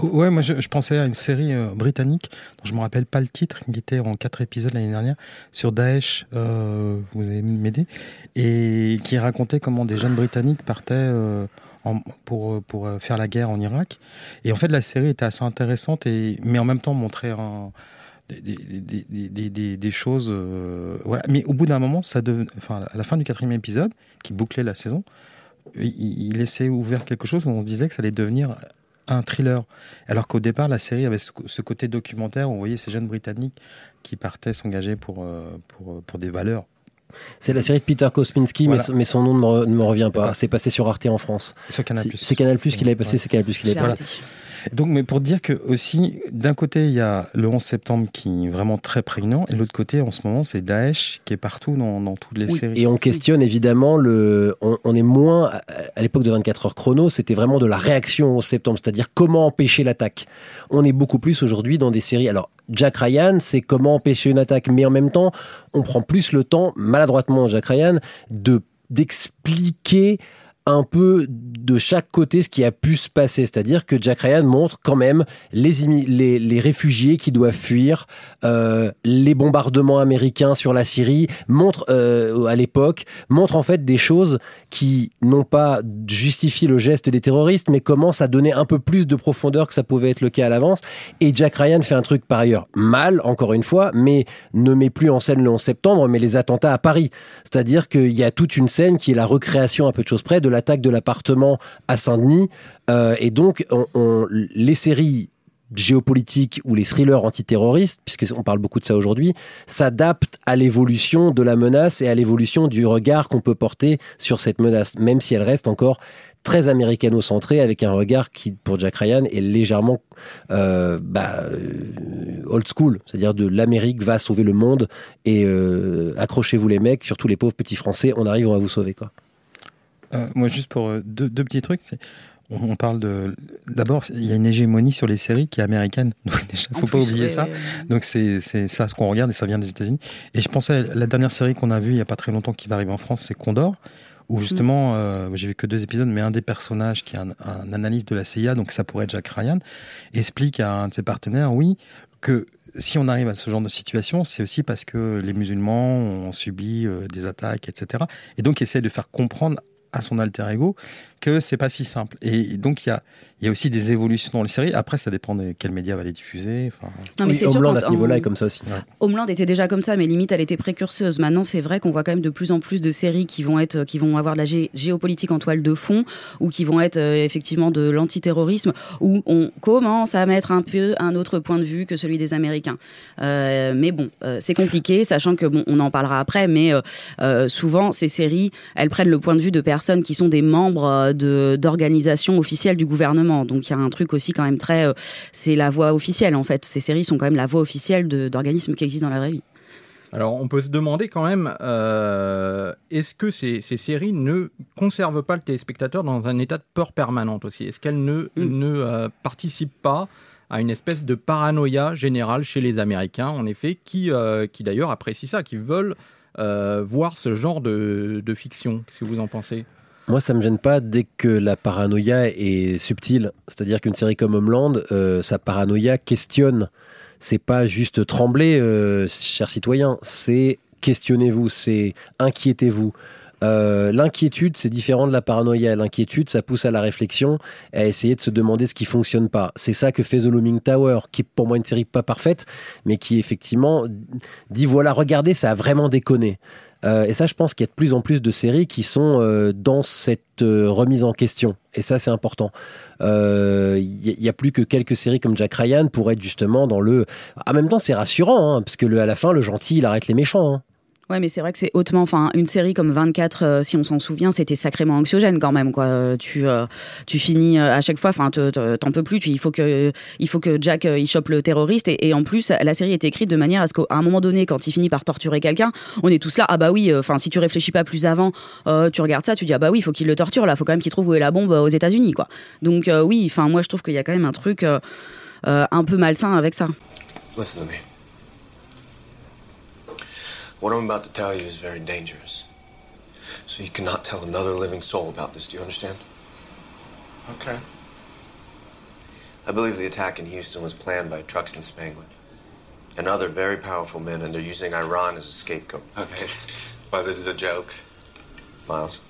[0.00, 3.60] Ouais, moi je, pensais à une série britannique dont je me rappelle pas le titre,
[3.70, 5.16] qui était en quatre épisodes l'année dernière
[5.52, 6.24] sur Daesh.
[6.32, 7.86] vous allez m'aider
[8.34, 11.10] et qui racontait comment des jeunes britanniques partaient
[11.84, 13.98] en- pour, pour faire la guerre en Irak.
[14.44, 17.70] Et en fait, la série était assez intéressante, et, mais en même temps montrait un,
[18.28, 20.28] des, des, des, des- choses.
[20.30, 21.22] euh, voilà.
[21.28, 23.92] Mais au bout d'un moment, ça deven- enfin, à la fin du quatrième épisode,
[24.24, 25.04] qui bouclait la saison,
[25.74, 28.56] il, il laissait ouvert quelque chose où on se disait que ça allait devenir
[29.08, 29.64] un thriller.
[30.06, 33.06] Alors qu'au départ, la série avait ce, ce côté documentaire où on voyait ces jeunes
[33.08, 33.60] Britanniques
[34.02, 36.64] qui partaient s'engager pour, euh, pour, pour des valeurs.
[37.40, 38.94] C'est la série de Peter Kosminski, mais Voilà.
[38.94, 40.32] mais, son nom ne me, re- ne me revient pas.
[40.32, 41.54] C'est passé sur Arte en France.
[41.68, 42.04] Sur Canal+.
[42.10, 43.18] C'est- C'est Canal Plus qui l'avait passé, Ouais.
[43.18, 44.04] c'est Canal Plus qui l'avait passé.
[44.72, 48.46] Donc, mais pour dire que aussi, d'un côté, il y a le 11 septembre qui
[48.46, 51.38] est vraiment très prégnant, et de l'autre côté, en ce moment, c'est Daesh qui est
[51.38, 52.82] partout dans, dans toutes les Oui, séries.
[52.82, 54.56] Et on questionne évidemment le.
[54.60, 55.50] On, on est moins
[55.96, 59.46] à, l'époque de 24 heures chrono, c'était vraiment de la réaction au septembre, c'est-à-dire comment
[59.46, 60.26] empêcher l'attaque.
[60.70, 62.28] On est beaucoup plus aujourd'hui dans des séries.
[62.28, 65.32] Alors Jack Ryan, c'est comment empêcher une attaque, mais en même temps,
[65.72, 67.98] on prend plus le temps, maladroitement Jack Ryan,
[68.30, 70.18] de d'expliquer
[70.66, 73.42] un peu de chaque côté ce qui a pu se passer.
[73.42, 75.72] C'est-à-dire que Jack Ryan montre quand même les,
[76.38, 78.06] les réfugiés qui doivent fuir,
[78.44, 83.98] euh, les bombardements américains sur la Syrie, montre euh, à l'époque, montre en fait des
[83.98, 84.38] choses
[84.70, 89.06] qui n'ont pas justifié le geste des terroristes, mais commencent à donner un peu plus
[89.06, 90.80] de profondeur que ça pouvait être le cas à l'avance.
[91.20, 94.90] Et Jack Ryan fait un truc par ailleurs mal, encore une fois, mais ne met
[94.90, 97.10] plus en scène le 11 septembre, mais les attentats à Paris.
[97.44, 100.22] C'est-à-dire qu'il y a toute une scène qui est la recréation à peu de choses
[100.22, 102.48] près de l'attaque de l'appartement à Saint-Denis.
[102.88, 105.28] Euh, et donc, on- on- les séries
[105.74, 109.32] géopolitiques ou les thrillers antiterroristes, puisqu'on parle beaucoup de ça aujourd'hui,
[109.66, 114.38] s'adaptent à l'évolution de la menace et à l'évolution du regard qu'on peut porter sur
[114.38, 115.98] cette menace, même si elle reste encore
[116.42, 120.02] très américano-centrée, avec un regard qui, pour Jack Ryan, est légèrement
[120.50, 124.88] euh, bah, euh, old school, c'est-à-dire de l'Amérique va sauver le monde
[125.24, 125.46] et
[126.18, 129.10] accrochez-vous les mecs, surtout les pauvres petits Français, on arrive, on va vous sauver quoi.
[130.14, 131.80] Euh, moi, juste pour euh, deux, deux petits trucs.
[132.50, 133.34] On, on parle de.
[133.66, 136.12] D'abord, il y a une hégémonie sur les séries qui est américaine.
[136.26, 137.48] Donc, déjà, En faut pas oublier ça.
[137.88, 139.98] Donc, c'est ça ce qu'on regarde et ça vient des États-Unis.
[140.34, 142.32] Et je pensais à la dernière série qu'on a vue il y a pas très
[142.32, 143.76] longtemps qui va arriver en France, c'est Condor.
[144.28, 147.34] Où justement, euh, j'ai vu que deux épisodes, mais un des personnages qui est un,
[147.44, 149.58] un analyste de la CIA, donc ça pourrait être Jack Ryan,
[150.14, 151.76] explique à un de ses partenaires, oui,
[152.22, 152.46] que
[152.78, 156.32] si on arrive à ce genre de situation, c'est aussi parce que les musulmans ont
[156.32, 158.04] subi euh, des attaques, etc.
[158.38, 159.60] Et donc, essaie de faire comprendre
[159.92, 160.76] à son alter ego
[161.20, 162.16] que c'est pas si simple.
[162.22, 163.02] Et donc, il y a,
[163.42, 164.72] il y a aussi des évolutions dans les séries.
[164.72, 166.68] Après, ça dépend de quel média va les diffuser.
[166.68, 168.60] Enfin, Non, mais Oui, c'est sûr, Homeland à ce niveau-là on- est comme ça aussi.
[169.00, 171.18] Homeland était déjà comme ça, mais limite elle était précurseuse.
[171.18, 173.58] Maintenant, c'est vrai qu'on voit quand même de plus en plus de séries qui vont
[173.58, 176.04] être, qui vont avoir de la gé- géopolitique en toile de fond,
[176.38, 180.94] ou qui vont être euh, effectivement de l'antiterrorisme, où on commence à mettre un peu
[181.00, 182.78] un autre point de vue que celui des Américains.
[183.20, 186.80] Euh, mais bon, euh, c'est compliqué, sachant que bon, on en parlera après, mais euh,
[187.20, 190.42] euh, souvent ces séries, elles prennent le point de vue de personnes qui sont des
[190.42, 193.31] membres de d'organisations officielles du gouvernement.
[193.44, 194.92] Donc il y a un truc aussi quand même très, euh,
[195.32, 196.64] c'est la voix officielle en fait.
[196.64, 199.42] Ces séries sont quand même la voix officielle d'organismes qui existent dans la vraie vie.
[200.14, 205.22] Alors, on peut se demander quand même, euh, est-ce que ces, ces séries ne conservent
[205.22, 207.64] pas le téléspectateur dans un état de peur permanente aussi?
[207.64, 210.08] Est-ce qu'elles ne, ne euh, participent pas
[210.50, 214.90] à une espèce de paranoïa générale chez les Américains, en effet, qui, euh, qui d'ailleurs
[214.90, 215.94] apprécient ça, qui veulent
[216.36, 218.84] voir ce genre de, de fiction?
[218.86, 219.64] Qu'est-ce que vous en pensez?
[220.08, 223.32] Moi, ça me gêne pas dès que la paranoïa est subtile.
[223.48, 226.68] C'est-à-dire qu'une série comme Homeland, euh, sa paranoïa questionne.
[227.20, 229.98] C'est pas juste trembler, euh, chers citoyens.
[230.02, 232.92] C'est questionnez-vous, c'est inquiétez-vous.
[233.42, 235.74] Euh, L'inquiétude, c'est différent de la paranoïa.
[235.76, 237.38] L'inquiétude, ça pousse à la réflexion,
[237.72, 239.52] à essayer de se demander ce qui fonctionne pas.
[239.56, 242.44] C'est ça que fait The Looming Tower, qui est pour moi une série pas parfaite,
[242.84, 243.86] mais qui effectivement
[244.50, 246.38] dit voilà, regardez, ça a vraiment déconné.
[246.84, 248.82] Euh, et ça, je pense qu'il y a de plus en plus de séries qui
[248.82, 251.56] sont euh, dans cette euh, remise en question.
[251.74, 252.50] Et ça, c'est important.
[253.00, 257.06] Il n'y a, plus que quelques séries comme Jack Ryan pour être justement dans le.
[257.46, 260.06] En même temps, c'est rassurant, hein, parce que à la fin, le gentil, il arrête
[260.06, 260.54] les méchants.
[260.54, 260.62] hein.
[261.12, 262.00] Ouais, mais c'est vrai que c'est hautement.
[262.00, 265.70] Enfin, une série comme 24, euh, si on s'en souvient, c'était sacrément anxiogène quand même.
[265.70, 265.84] Quoi.
[265.84, 266.64] Euh, Tu, euh,
[267.06, 268.08] tu finis à chaque fois.
[268.08, 269.18] Enfin, te- te- t'en peux plus.
[269.18, 271.88] Tu, il faut que, il faut que Jack il chope le terroriste.
[271.88, 274.46] Et, en plus, la série est écrite de manière à ce qu'à un moment donné,
[274.46, 275.70] quand il finit par torturer quelqu'un,
[276.02, 276.46] on est tous là.
[276.48, 276.90] Ah bah oui.
[276.94, 278.32] Enfin, si tu réfléchis pas plus avant,
[278.90, 280.46] tu regardes ça, tu dis ah bah oui, il faut qu'il le torture.
[280.46, 282.26] Là, faut quand même qu'il trouve où est la bombe aux États-Unis, quoi.
[282.62, 283.24] Donc oui.
[283.30, 284.64] Enfin, moi, je trouve qu'il y a quand même un truc
[285.44, 286.68] un peu malsain avec ça.
[290.62, 292.44] What I'm about to tell you is very dangerous.
[293.48, 295.48] So you cannot tell another living soul about this.
[295.48, 295.98] Do you understand?
[297.32, 297.58] Okay.
[299.44, 302.04] I believe the attack in Houston was planned by Truxton Spangler
[302.96, 305.82] and other very powerful men, and they're using Iran as a scapegoat.
[305.98, 306.28] Okay.
[306.92, 307.74] Well, this is a joke.
[308.68, 309.00] Miles,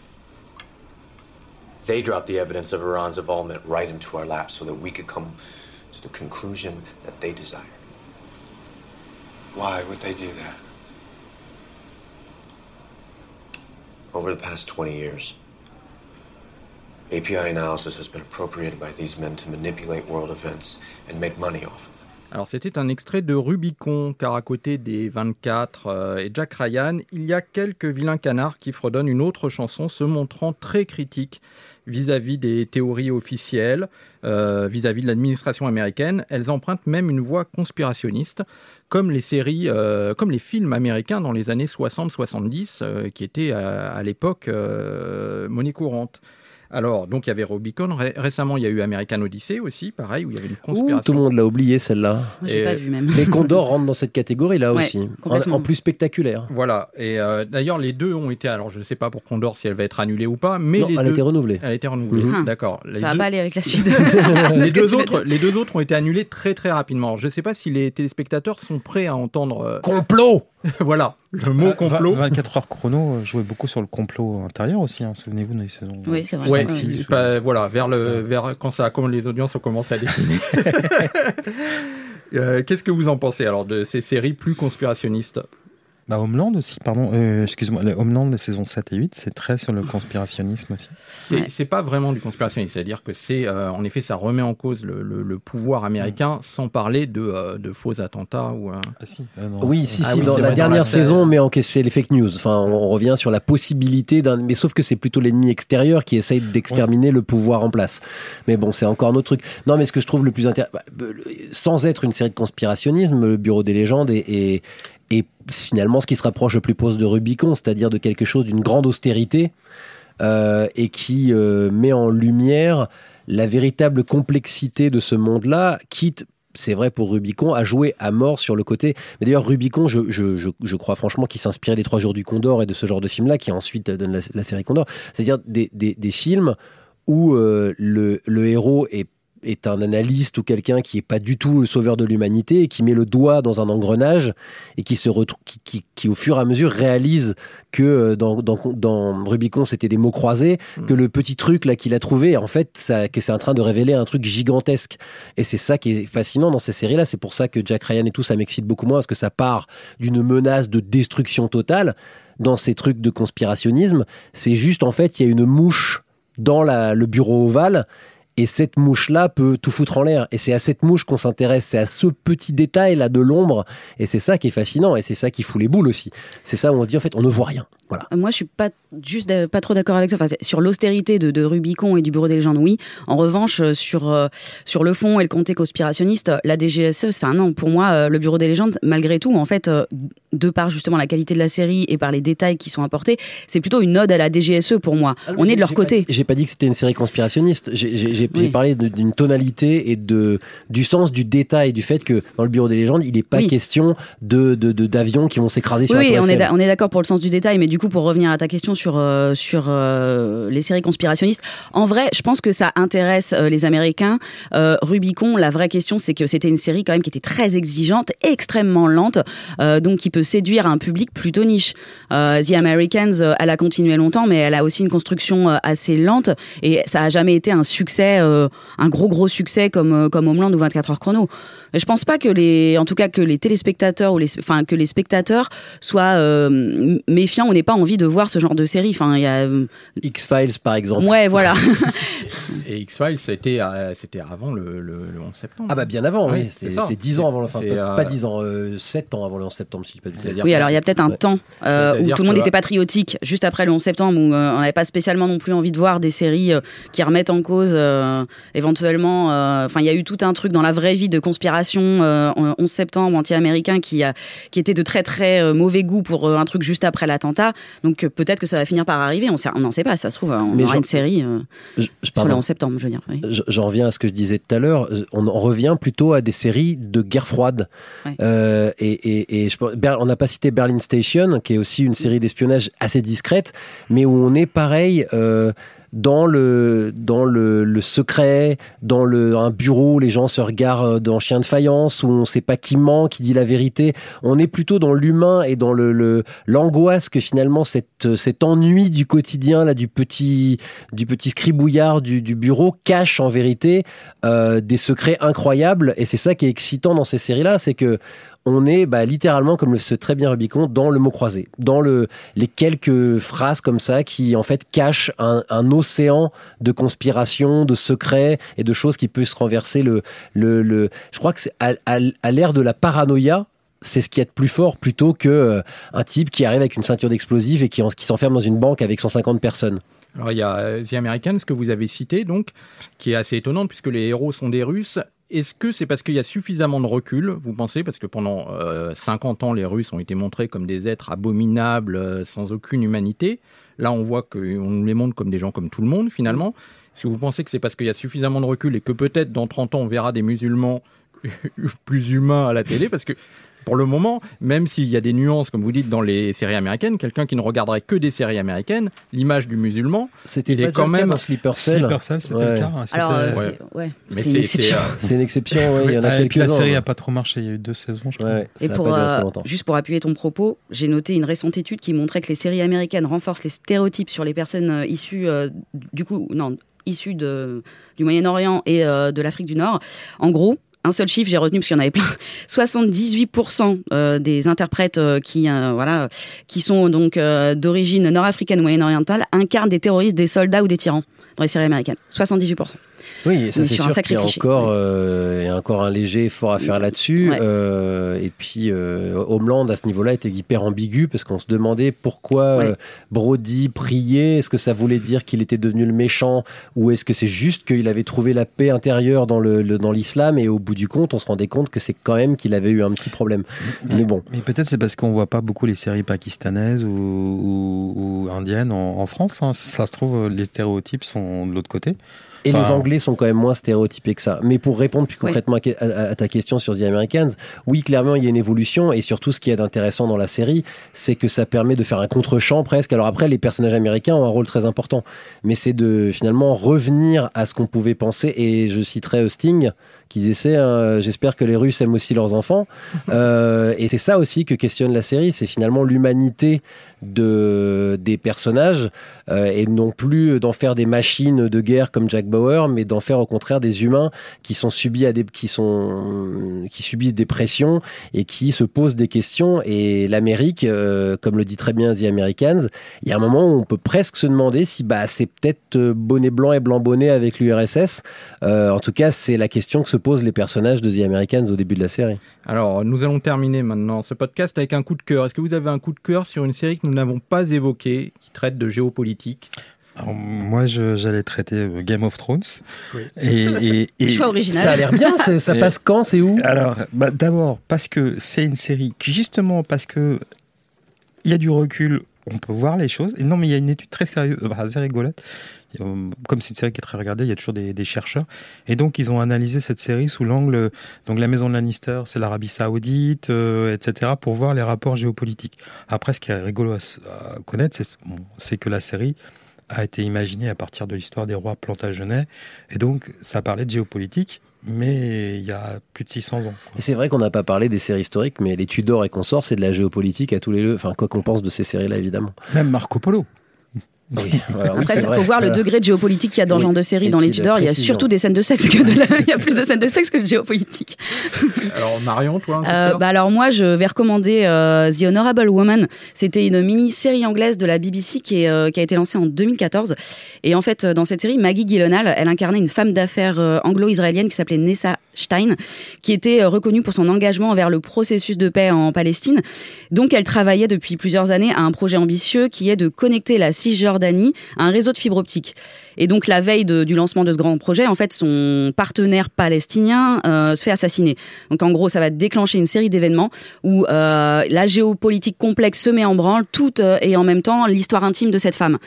[1.85, 5.07] They dropped the evidence of Iran's involvement right into our laps so that we could
[5.07, 5.35] come
[5.93, 7.67] to the conclusion that they desired.
[9.55, 10.55] Why would they do that?
[14.14, 15.35] Over the past 20 years,
[17.11, 20.77] API analysis has been appropriated by these men to manipulate world events
[21.09, 21.92] and make money off of
[22.35, 26.96] Alors c'était un extrait de Rubicon, car à côté des 24 euh, et Jack Ryan,
[27.12, 31.42] il y a quelques vilains canards qui fredonnent une autre chanson se montrant très critique
[31.87, 33.87] vis-à-vis des théories officielles,
[34.25, 36.25] euh, vis-à-vis de l'administration américaine.
[36.31, 38.42] Elles empruntent même une voix conspirationniste,
[38.92, 43.50] comme les séries, euh, comme les films américains dans les années 60-70, euh, qui étaient
[43.50, 46.20] à, à l'époque euh, monnaie courante.
[46.73, 47.95] Alors, donc il y avait Rubicon.
[47.95, 50.55] Ré- récemment, il y a eu American Odyssey aussi, pareil, où il y avait une
[50.55, 51.03] Ouh, conspiration.
[51.05, 52.15] tout le monde l'a oublié celle-là.
[52.41, 53.09] Moi, j'ai pas vu même.
[53.17, 55.09] Les Condors rentrent dans cette catégorie-là Ouais, aussi.
[55.25, 56.47] En, plus spectaculaire.
[56.51, 56.89] Voilà.
[56.97, 58.49] Et euh, d'ailleurs, les deux ont été.
[58.49, 60.81] Alors, je ne sais pas pour Condor si elle va être annulée ou pas, mais
[60.81, 61.61] Non, les elle a été renouvelée.
[61.63, 62.25] Elle a été renouvelée.
[62.25, 62.45] Mhm.
[62.47, 62.81] D'accord.
[62.87, 63.85] Les Ça va deux- pas aller avec la suite.
[64.57, 67.17] les, deux autres, les deux autres ont été annulés très très rapidement.
[67.19, 69.61] Je ne sais pas si les téléspectateurs sont prêts à entendre.
[69.63, 70.43] euh, Complot
[70.81, 72.14] voilà, le mot Ah, complot.
[72.14, 75.03] 24 heures chrono euh, jouait beaucoup sur le complot intérieur aussi.
[75.05, 75.14] hein.
[75.16, 76.03] Souvenez-vous des saisons.
[76.07, 76.48] Oui, c'est vrai.
[76.51, 76.66] Ouais,
[77.09, 80.38] pas- voilà, vers le, vers quand ça, quand les audiences ont commencé à décliner.
[82.35, 85.38] Euh, Qu'est-ce que vous en pensez alors de ces séries plus conspirationnistes?
[86.09, 87.11] Bah, Homeland aussi, pardon.
[87.15, 90.88] Euh, Excuse-moi, Homeland des saisons 7 et 8, c'est très sur le conspirationnisme aussi.
[91.21, 91.65] C'est Ouais.
[91.65, 95.03] pas vraiment du conspirationnisme, c'est-à-dire que c'est, euh, en effet, ça remet en cause le,
[95.03, 98.71] le- le pouvoir américain, sans parler de, euh, de faux attentats ou.
[98.71, 99.23] euh, Ah si.
[99.38, 101.38] euh, non, Oui, si, Ah si, oui, dans la vrai, dernière dans la saison, mais
[101.38, 102.35] encaissé les fake news.
[102.35, 104.37] Enfin, on, on revient sur la possibilité d'un.
[104.38, 108.01] Mais sauf que c'est plutôt l'ennemi extérieur qui essaye d'exterminer le pouvoir en place.
[108.49, 109.43] Mais bon, c'est encore un autre truc.
[109.69, 110.73] Non, mais ce que je trouve le plus intéressant,
[111.53, 114.62] sans être une série de conspirationnisme, le Bureau des légendes est, est,
[115.14, 118.44] est finalement ce qui se rapproche le plus proche de Rubicon, c'est-à-dire de quelque chose
[118.44, 119.53] d'une grande austérité
[120.20, 122.88] euh, et qui euh, met en lumière
[123.29, 128.38] la véritable complexité de ce monde-là, quitte c'est vrai pour Rubicon, à jouer à mort
[128.38, 128.94] sur le côté.
[129.20, 132.62] Mais d'ailleurs, Rubicon, je, je, je, crois franchement qu'il s'inspirait des Trois Jours du Condor
[132.62, 134.85] et de ce genre de film-là, qui ensuite donne la, série Condor.
[135.14, 136.55] C'est-à-dire des, des, des films
[137.07, 139.09] où euh, le, le héros est
[139.42, 142.68] est un analyste ou quelqu'un qui est pas du tout le sauveur de l'humanité et
[142.68, 144.33] qui met le doigt dans un engrenage
[144.76, 145.09] et qui se
[145.44, 147.35] qui, qui, qui, au fur et à mesure réalise
[147.70, 151.76] que euh, dans, dans, dans Rubicon c'était des mots croisés que le petit truc là
[151.76, 154.96] qu'il a trouvé en fait ça, que c'est en train de révéler un truc gigantesque.
[155.37, 157.85] Et c'est ça qui est fascinant dans ces séries là c'est pour ça que Jack
[157.85, 159.66] Ryan et tout ça m'excite beaucoup moins parce que ça part
[160.00, 161.94] d'une menace de destruction totale
[162.38, 164.05] dans ces trucs de conspirationnisme.
[164.33, 166.02] C'est juste en fait il y a une mouche
[166.38, 167.87] dans la, le bureau ovale
[168.37, 170.27] et cette mouche-là peut tout foutre en l'air.
[170.33, 171.66] Et c'est à cette mouche qu'on s'intéresse.
[171.66, 173.64] C'est à ce petit détail-là de l'ombre.
[173.99, 174.97] Et c'est ça qui est fascinant.
[174.97, 176.11] Et c'est ça qui fout les boules aussi.
[176.42, 177.66] C'est ça où on se dit, en fait, on ne voit rien.
[177.92, 178.07] Voilà.
[178.16, 178.70] Moi, je suis pas
[179.05, 180.16] juste pas trop d'accord avec ça.
[180.16, 182.76] Enfin, sur l'austérité de, de Rubicon et du Bureau des légendes, oui.
[183.07, 184.28] En revanche, euh, sur euh,
[184.64, 188.09] sur le fond et le comté conspirationniste, euh, la DGSE, enfin non, pour moi, euh,
[188.09, 189.85] le Bureau des légendes, malgré tout, en fait, euh,
[190.33, 193.16] de par justement la qualité de la série et par les détails qui sont apportés,
[193.46, 195.14] c'est plutôt une ode à la DGSE pour moi.
[195.37, 196.05] On est de leur côté.
[196.09, 197.70] J'ai pas dit que c'était une série conspirationniste.
[197.74, 198.48] J'ai Oui.
[198.48, 200.38] parlé d'une tonalité et de
[200.70, 203.38] du sens du détail, du fait que dans le Bureau des légendes, il n'est pas
[203.38, 203.46] Oui.
[203.48, 207.02] question de d'avions qui vont s'écraser sur Oui, la oui, on est, on d'accord pour
[207.02, 210.51] le sens du détail, mais du pour revenir à ta question sur, euh, sur euh,
[210.51, 211.42] les séries conspirationnistes,
[211.73, 214.18] en vrai, je pense que ça intéresse euh, les Américains.
[214.53, 218.11] Rubicon, la vraie question, c'est que c'était une série quand même qui était très exigeante,
[218.23, 219.18] extrêmement lente,
[219.59, 221.75] donc qui peut séduire un public plutôt niche.
[222.11, 226.31] The Americans, elle a continué longtemps, mais elle a aussi une construction assez lente,
[226.62, 230.59] et ça a jamais été un succès, un gros gros succès comme comme Homeland ou
[230.59, 231.29] 24 heures chrono.
[231.75, 234.87] Je pense pas que les, en tout cas que les téléspectateurs ou enfin que les
[234.87, 235.49] spectateurs
[235.81, 236.18] soient
[237.09, 238.90] méfiants ou pas envie de voir ce genre de série.
[238.90, 239.66] Enfin, il y a euh,
[240.03, 241.05] X-Files, par exemple.
[241.07, 241.55] Ouais, voilà.
[242.66, 245.68] Et X-Files, c'était euh, c'était avant le, le, le 11 septembre.
[245.70, 246.46] Ah bah bien avant, oui.
[246.48, 246.83] C'était ça.
[246.83, 249.44] c'était 10 ans avant le enfin, euh, pas 10 ans, euh, 7 ans avant le
[249.44, 250.42] 11 septembre, si je dis pas de bêtises.
[250.44, 251.16] Oui, alors il y a peut-être un Ouais.
[251.16, 254.53] temps euh, où tout le monde était patriotique juste après le 11 septembre, où euh,
[254.55, 256.61] on n'avait pas spécialement non plus envie de voir des séries euh,
[256.92, 259.31] qui remettent en cause euh, éventuellement.
[259.33, 261.83] euh, Enfin, il y a eu tout un truc dans la vraie vie de conspiration
[261.83, 264.14] euh, en 11 septembre anti-américain qui a
[264.51, 267.52] qui était de très très euh, mauvais goût pour euh, un truc juste après l'attentat.
[267.85, 269.29] Donc euh, peut-être que ça va finir par arriver.
[269.31, 269.97] On n'en sait pas.
[269.97, 271.38] Ça se trouve, on Mais aura une série euh,
[271.77, 272.37] Je- je- sur le pardon.
[272.37, 273.01] 11 septembre, je veux dire.
[273.09, 273.21] oui.
[273.49, 274.88] J'en reviens à ce que je disais tout à l'heure.
[275.12, 277.69] On en revient plutôt à des séries de guerre froide.
[278.07, 278.15] Ouais.
[278.21, 281.59] Euh, et, et, et je pense- Ber- on n'a pas cité Berlin Station, qui est
[281.59, 283.53] aussi une série d'espionnage assez discrète,
[283.91, 285.07] mais où on est pareil.
[285.12, 285.53] euh,
[285.92, 291.18] dans le dans le, le secret, dans le un bureau, les gens se regardent dans
[291.18, 293.92] chien de faïence où on sait pas qui ment, qui dit la vérité.
[294.22, 299.07] On est plutôt dans l'humain et dans le l'angoisse que finalement cette cet ennui du
[299.07, 300.59] quotidien là du petit
[300.92, 303.85] du petit scribouillard du, du bureau cache en vérité
[304.24, 307.74] euh, des secrets incroyables et c'est ça qui est excitant dans ces séries là, c'est
[307.74, 307.98] que
[308.44, 311.81] on est bah, littéralement, comme le fait très bien Rubicon, dans le mot croisé, dans
[311.81, 317.74] le, les quelques phrases comme ça qui en fait cachent un, océan de conspiration, de
[317.74, 319.83] secrets et de choses qui peuvent se renverser.
[319.83, 320.02] Le.
[320.35, 323.46] Je crois que c'est à, l'ère de la paranoïa,
[323.81, 326.76] c'est ce qui est de plus fort plutôt que euh, un type qui arrive avec
[326.76, 329.81] une ceinture d'explosifs et qui, en- qui s'enferme dans une banque avec 150 personnes.
[330.14, 332.48] Alors il y a euh, The Americans que vous avez cité donc,
[332.98, 334.98] qui est assez étonnante puisque les héros sont des Russes.
[335.33, 338.49] Est-ce que c'est parce qu'il y a suffisamment de recul, vous pensez Parce que pendant
[338.51, 342.83] euh, 50 ans, les Russes ont été montrés comme des êtres abominables, euh, sans aucune
[342.83, 343.40] humanité?
[343.79, 346.55] Là, on voit qu'on les montre comme des gens comme tout le monde, finalement.
[346.95, 348.92] Est-ce que vous pensez que c'est parce qu'il y a suffisamment de recul et que
[348.92, 350.83] peut-être dans 30 ans, on verra des musulmans
[351.87, 352.90] plus humains à la télé?
[352.90, 353.14] Parce que
[353.64, 356.55] pour le moment, même s'il y a des nuances, comme vous dites, dans les séries
[356.55, 360.87] américaines, quelqu'un qui ne regarderait que des séries américaines, l'image du musulman, C'était est quand
[360.87, 361.79] même dans Sleeper Cell.
[361.81, 362.53] Sleeper Cell, c'était Ouais.
[362.55, 362.72] le cas.
[362.75, 363.31] hein, Alors, euh,
[363.75, 363.90] Ouais.
[364.14, 364.77] Mais c'est une exception.
[364.98, 366.79] c'est, euh, une exception, il y en a la série hein.
[366.79, 368.40] a pas trop marché, il y a eu deux saisons, je crois.
[368.61, 372.20] Et pour, euh, juste pour appuyer ton propos, j'ai noté une récente étude qui montrait
[372.20, 375.48] que les séries américaines renforcent les stéréotypes sur les personnes euh, issues euh,
[375.92, 377.62] du coup non issues de,
[377.96, 379.79] du Moyen-Orient et euh, de l'Afrique du Nord.
[380.18, 380.59] En gros.
[380.85, 382.03] Un seul chiffre, j'ai retenu parce qu'il y en avait plein.
[382.49, 386.09] 78% euh, des interprètes euh, qui, euh, voilà,
[386.49, 391.03] qui sont donc d'origine nord-africaine ou moyen-orientale incarnent des terroristes, des soldats ou des tyrans
[391.37, 391.97] dans les séries américaines.
[392.11, 392.57] 78%.
[393.27, 396.53] Oui, ça c'est sûr qu'il y a encore, euh, y a encore un léger effort
[396.53, 397.31] à faire là-dessus.
[397.31, 397.38] Ouais.
[397.40, 401.90] Euh, et puis euh, Homeland à ce niveau-là était hyper ambigu parce qu'on se demandait
[401.92, 402.75] pourquoi Ouais.
[403.11, 404.38] Brody priait.
[404.38, 406.45] Est-ce que ça voulait dire qu'il était devenu le méchant
[406.77, 409.92] ou est-ce que c'est juste qu'il avait trouvé la paix intérieure dans le, le- dans
[409.92, 412.55] l'islam et au bout du compte on se rendait compte que c'est quand même qu'il
[412.55, 413.43] avait eu un petit problème.
[413.85, 414.23] Mais bon.
[414.31, 417.93] Mais peut-être c'est parce qu'on voit pas beaucoup les séries pakistanaises ou, ou-
[418.27, 419.41] ou indiennes en, en France.
[419.43, 419.53] hein.
[419.55, 421.97] Ça se trouve, les stéréotypes sont de l'autre côté.
[422.45, 424.41] Et les Anglais sont quand même moins stéréotypés que ça.
[424.43, 425.27] Mais pour répondre plus Oui.
[425.29, 427.29] concrètement à, à- à ta question sur The Americans,
[427.69, 428.93] oui, clairement, il y a une évolution.
[428.93, 432.01] Et surtout, ce qui est d'intéressant dans la série, c'est que ça permet de faire
[432.01, 432.93] un contre-champ presque.
[432.93, 435.05] Alors après, les personnages américains ont un rôle très important.
[435.45, 438.35] Mais c'est de finalement revenir à ce qu'on pouvait penser.
[438.37, 439.71] Et je citerai Sting
[440.12, 440.57] qui essaient.
[440.57, 442.66] hein, J'espère que les Russes aiment aussi leurs enfants.
[443.09, 445.33] Euh, et c'est ça aussi que questionne la série.
[445.33, 446.62] C'est finalement l'humanité
[447.03, 448.90] de des personnages
[449.29, 453.01] euh, et non plus d'en faire des machines de guerre comme Jack Bauer, mais d'en
[453.01, 454.11] faire au contraire des humains
[454.42, 457.81] qui sont subis à des qui sont qui subissent des pressions
[458.14, 459.61] et qui se posent des questions.
[459.64, 462.68] Et l'Amérique, euh, comme le dit très bien The Americans,
[463.03, 465.92] il y a un moment où on peut presque se demander si bah c'est peut-être
[465.92, 468.03] bonnet blanc et blanc bonnet avec l'URSS.
[468.42, 471.57] En tout cas, c'est la question que se posent les personnages de The Americans au
[471.57, 472.19] début de la série.
[472.47, 475.25] Alors, nous allons terminer maintenant ce podcast avec un coup de cœur.
[475.25, 477.49] Est-ce que vous avez un coup de cœur sur une série que nous n'avons pas
[477.51, 479.51] évoquée, qui traite de géopolitique?
[479.97, 482.41] Alors, moi, j'allais traiter euh, Game of Thrones.
[482.95, 483.03] Oui.
[483.21, 484.62] Et, et- et- Choix original.
[484.62, 485.15] Ça a l'air bien.
[485.19, 486.38] c'est- Ça passe quand C'est où?
[486.45, 490.19] Alors, bah, d'abord, parce que c'est une série qui, justement, parce que
[491.25, 493.15] il y a du recul, on peut voir les choses.
[493.19, 495.23] Et non, mais il y a une étude très sérieuse, bah, assez rigolote.
[495.79, 498.25] Comme c'est une série qui est très regardée, il y a toujours des, des chercheurs.
[498.67, 500.71] Et donc, ils ont analysé cette série sous l'angle.
[501.07, 505.59] Donc, la maison de Lannister, c'est l'Arabie Saoudite, euh, etc., pour voir les rapports géopolitiques.
[505.89, 508.17] Après, ce qui est rigolo à, connaître, c'est bon,
[508.59, 509.17] que la série
[509.69, 512.27] a été imaginée à partir de l'histoire des rois Plantagenets.
[512.71, 516.55] Et donc, ça parlait de géopolitique, mais il y a plus de 600 ans.
[516.77, 519.45] Et c'est vrai qu'on n'a pas parlé des séries historiques, mais les Tudors et consorts,
[519.45, 520.75] c'est de la géopolitique à tous les deux.
[520.75, 522.33] Enfin, quoi qu'on pense de ces séries-là, évidemment.
[522.55, 523.25] Même Marco Polo.
[524.16, 526.61] Oui, voilà, Après, il faut voir le degré de géopolitique qu'il y a dans Oui.
[526.61, 527.59] ce genre de série Et dans les Tudors.
[527.61, 529.55] Il y a surtout des scènes de sexe que de la- il y a plus
[529.55, 530.98] de scènes de sexe que de géopolitique.
[531.77, 535.05] Alors, Marion, toi, un coup de Euh, bah alors moi, je vais recommander euh, The
[535.05, 535.87] Honorable Woman.
[536.14, 539.25] C'était une mini-série anglaise de la BBC qui, est, euh, qui a été lancée en
[539.27, 539.94] 2014.
[540.42, 544.37] Et en fait, dans cette série, Maggie Gyllenhaal, elle incarnait une femme d'affaires anglo-israélienne qui
[544.37, 545.57] s'appelait Nessa Stein,
[546.03, 549.40] qui était reconnue pour son engagement envers le processus de paix en Palestine.
[549.90, 553.53] Donc, elle travaillait depuis plusieurs années à un projet ambitieux qui est de connecter la
[553.53, 554.02] Cisjordanie
[554.57, 555.55] un réseau de fibre optique.
[555.97, 560.21] Et donc, la veille du lancement de ce grand projet, en fait, son partenaire palestinien
[560.27, 561.17] euh, se fait assassiner.
[561.51, 563.31] Donc, en gros, ça va déclencher une série d'événements
[563.62, 567.67] où euh, la géopolitique complexe se met en branle, tout euh, et en même temps
[567.67, 568.79] l'histoire intime de cette femme.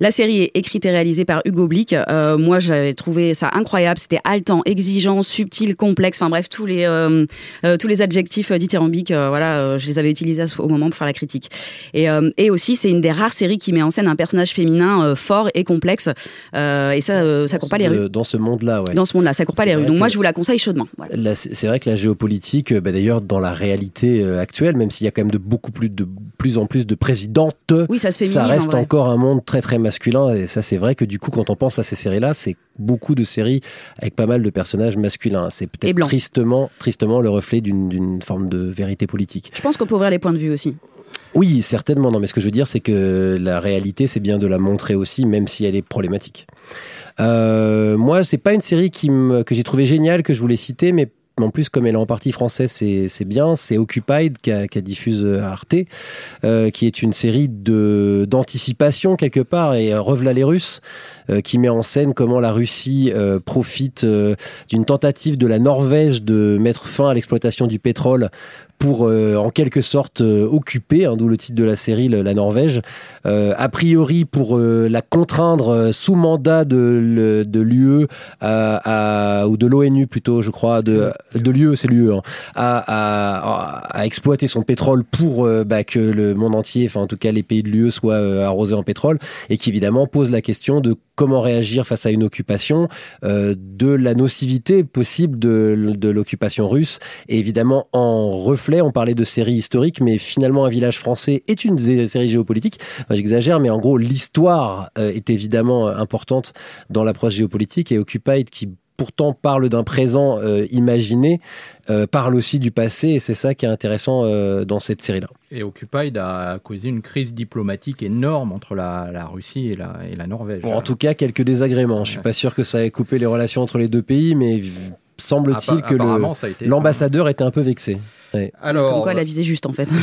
[0.00, 1.92] La série est écrite et réalisée par Hugo Blick.
[1.92, 3.98] Euh, moi, j'avais trouvé ça incroyable.
[3.98, 6.20] C'était haletant, exigeant, subtil, complexe.
[6.20, 7.26] Enfin bref, tous les euh,
[7.64, 11.06] euh, tous les adjectifs dithyrambiques, euh, voilà, je les avais utilisés au moment pour faire
[11.06, 11.50] la critique.
[11.92, 15.14] Et, et aussi, c'est une des rares séries qui met en scène un personnage féminin
[15.14, 16.08] fort et complexe.
[16.54, 18.10] Et ça, ça court pas les rues.
[18.10, 18.94] dans ce monde-là, ouais.
[18.94, 19.86] Dans ce monde-là, ça court pas les rues.
[19.86, 20.86] Donc moi, je vous la conseille chaudement.
[20.96, 21.34] Voilà.
[21.34, 25.10] C'est vrai que la géopolitique, bah, d'ailleurs, dans la réalité actuelle, même s'il y a
[25.10, 26.06] quand même de beaucoup plus de
[26.44, 30.34] plus en plus de présidentes, Oui, ça se reste encore un monde très très masculin.
[30.34, 33.14] Et ça, c'est vrai que du coup, quand on pense à ces séries-là, c'est beaucoup
[33.14, 33.62] de séries
[33.96, 35.48] avec pas mal de personnages masculins.
[35.48, 39.52] C'est peut-être tristement, tristement le reflet d'une d'une forme de vérité politique.
[39.54, 40.76] Je pense qu'on peut ouvrir les points de vue aussi.
[41.34, 42.10] Oui, certainement.
[42.10, 44.58] Non, mais ce que je veux dire, c'est que la réalité, c'est bien de la
[44.58, 46.46] montrer aussi, même si elle est problématique.
[47.20, 50.56] Euh, moi, c'est pas une série qui me, que j'ai trouvé géniale, que je voulais
[50.56, 51.08] citer, mais
[51.40, 53.56] en plus, comme elle est en partie française, c'est bien.
[53.56, 55.74] C'est Occupied qu'a qu'a diffuse euh, Arte,
[56.44, 60.80] euh, qui est une série de d'anticipation quelque part et euh, Rev'là les Russes,
[61.42, 63.10] qui met en scène comment la Russie
[63.46, 68.28] profite d'une tentative de la Norvège de mettre fin à l'exploitation du pétrole
[68.78, 72.34] pour euh, en quelque sorte euh, occuper, hein, d'où le titre de la série, la
[72.34, 72.82] Norvège,
[73.26, 78.06] euh, a priori pour euh, la contraindre euh, sous mandat de, de l'UE
[78.40, 82.22] à- ou de l'ONU plutôt, je crois, de, de l'UE, c'est l'UE, hein,
[82.54, 87.06] à, à, à exploiter son pétrole pour euh, bah, que le monde entier, enfin en
[87.06, 89.18] tout cas les pays de l'UE soient euh, arrosés en pétrole,
[89.50, 92.88] et qui évidemment pose la question de comment réagir face à une occupation,
[93.22, 96.98] euh, de la nocivité possible de, de l'occupation russe,
[97.28, 101.64] et évidemment en reflet, on parlait de séries historiques, mais finalement un village français est
[101.64, 102.80] une série géopolitique.
[103.00, 106.54] Enfin, J'exagère, mais en gros l'histoire euh, est évidemment euh, importante
[106.88, 111.40] dans l'approche géopolitique, et Occupied qui pourtant parle d'un présent euh, imaginé,
[111.90, 115.26] euh, parle aussi du passé, et c'est ça qui est intéressant euh, dans cette série-là.
[115.50, 120.16] Et Occupied a causé une crise diplomatique énorme entre la, la Russie et la, et
[120.16, 120.62] la Norvège.
[120.62, 122.04] Bon, en tout cas, quelques désagréments.
[122.04, 124.62] Je suis pas sûr que ça ait coupé les relations entre les deux pays, mais
[125.16, 125.94] semble-t-il que
[126.64, 127.98] l'ambassadeur était un peu vexé.
[128.32, 128.52] Ouais.
[128.60, 129.88] Alors, Comme quoi, elle a visé juste en fait.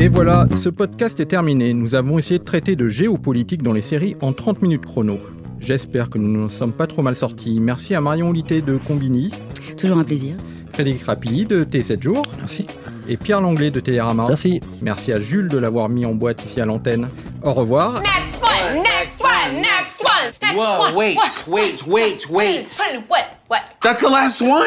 [0.00, 1.74] Et voilà, ce podcast est terminé.
[1.74, 5.18] Nous avons essayé de traiter de géopolitique dans les séries en 30 minutes chrono.
[5.60, 7.60] J'espère que nous ne nous sommes pas trop mal sortis.
[7.60, 9.30] Merci à Marion Olité de Combini,
[9.78, 10.34] Toujours un plaisir.
[10.72, 12.22] Frédéric Rapilly de T7 Jours.
[12.38, 12.66] Merci.
[13.08, 14.26] Et Pierre Langlais de Télérama.
[14.28, 14.60] Merci.
[14.82, 17.08] Merci à Jules de l'avoir mis en boîte ici à l'antenne.
[17.42, 18.00] Au revoir.
[18.02, 20.94] Next one, next one, next one, next Whoa, one.
[20.94, 22.78] wait, what, wait, wait, wait.
[23.08, 23.24] What?
[23.48, 23.60] What?
[23.82, 24.62] That's the last one.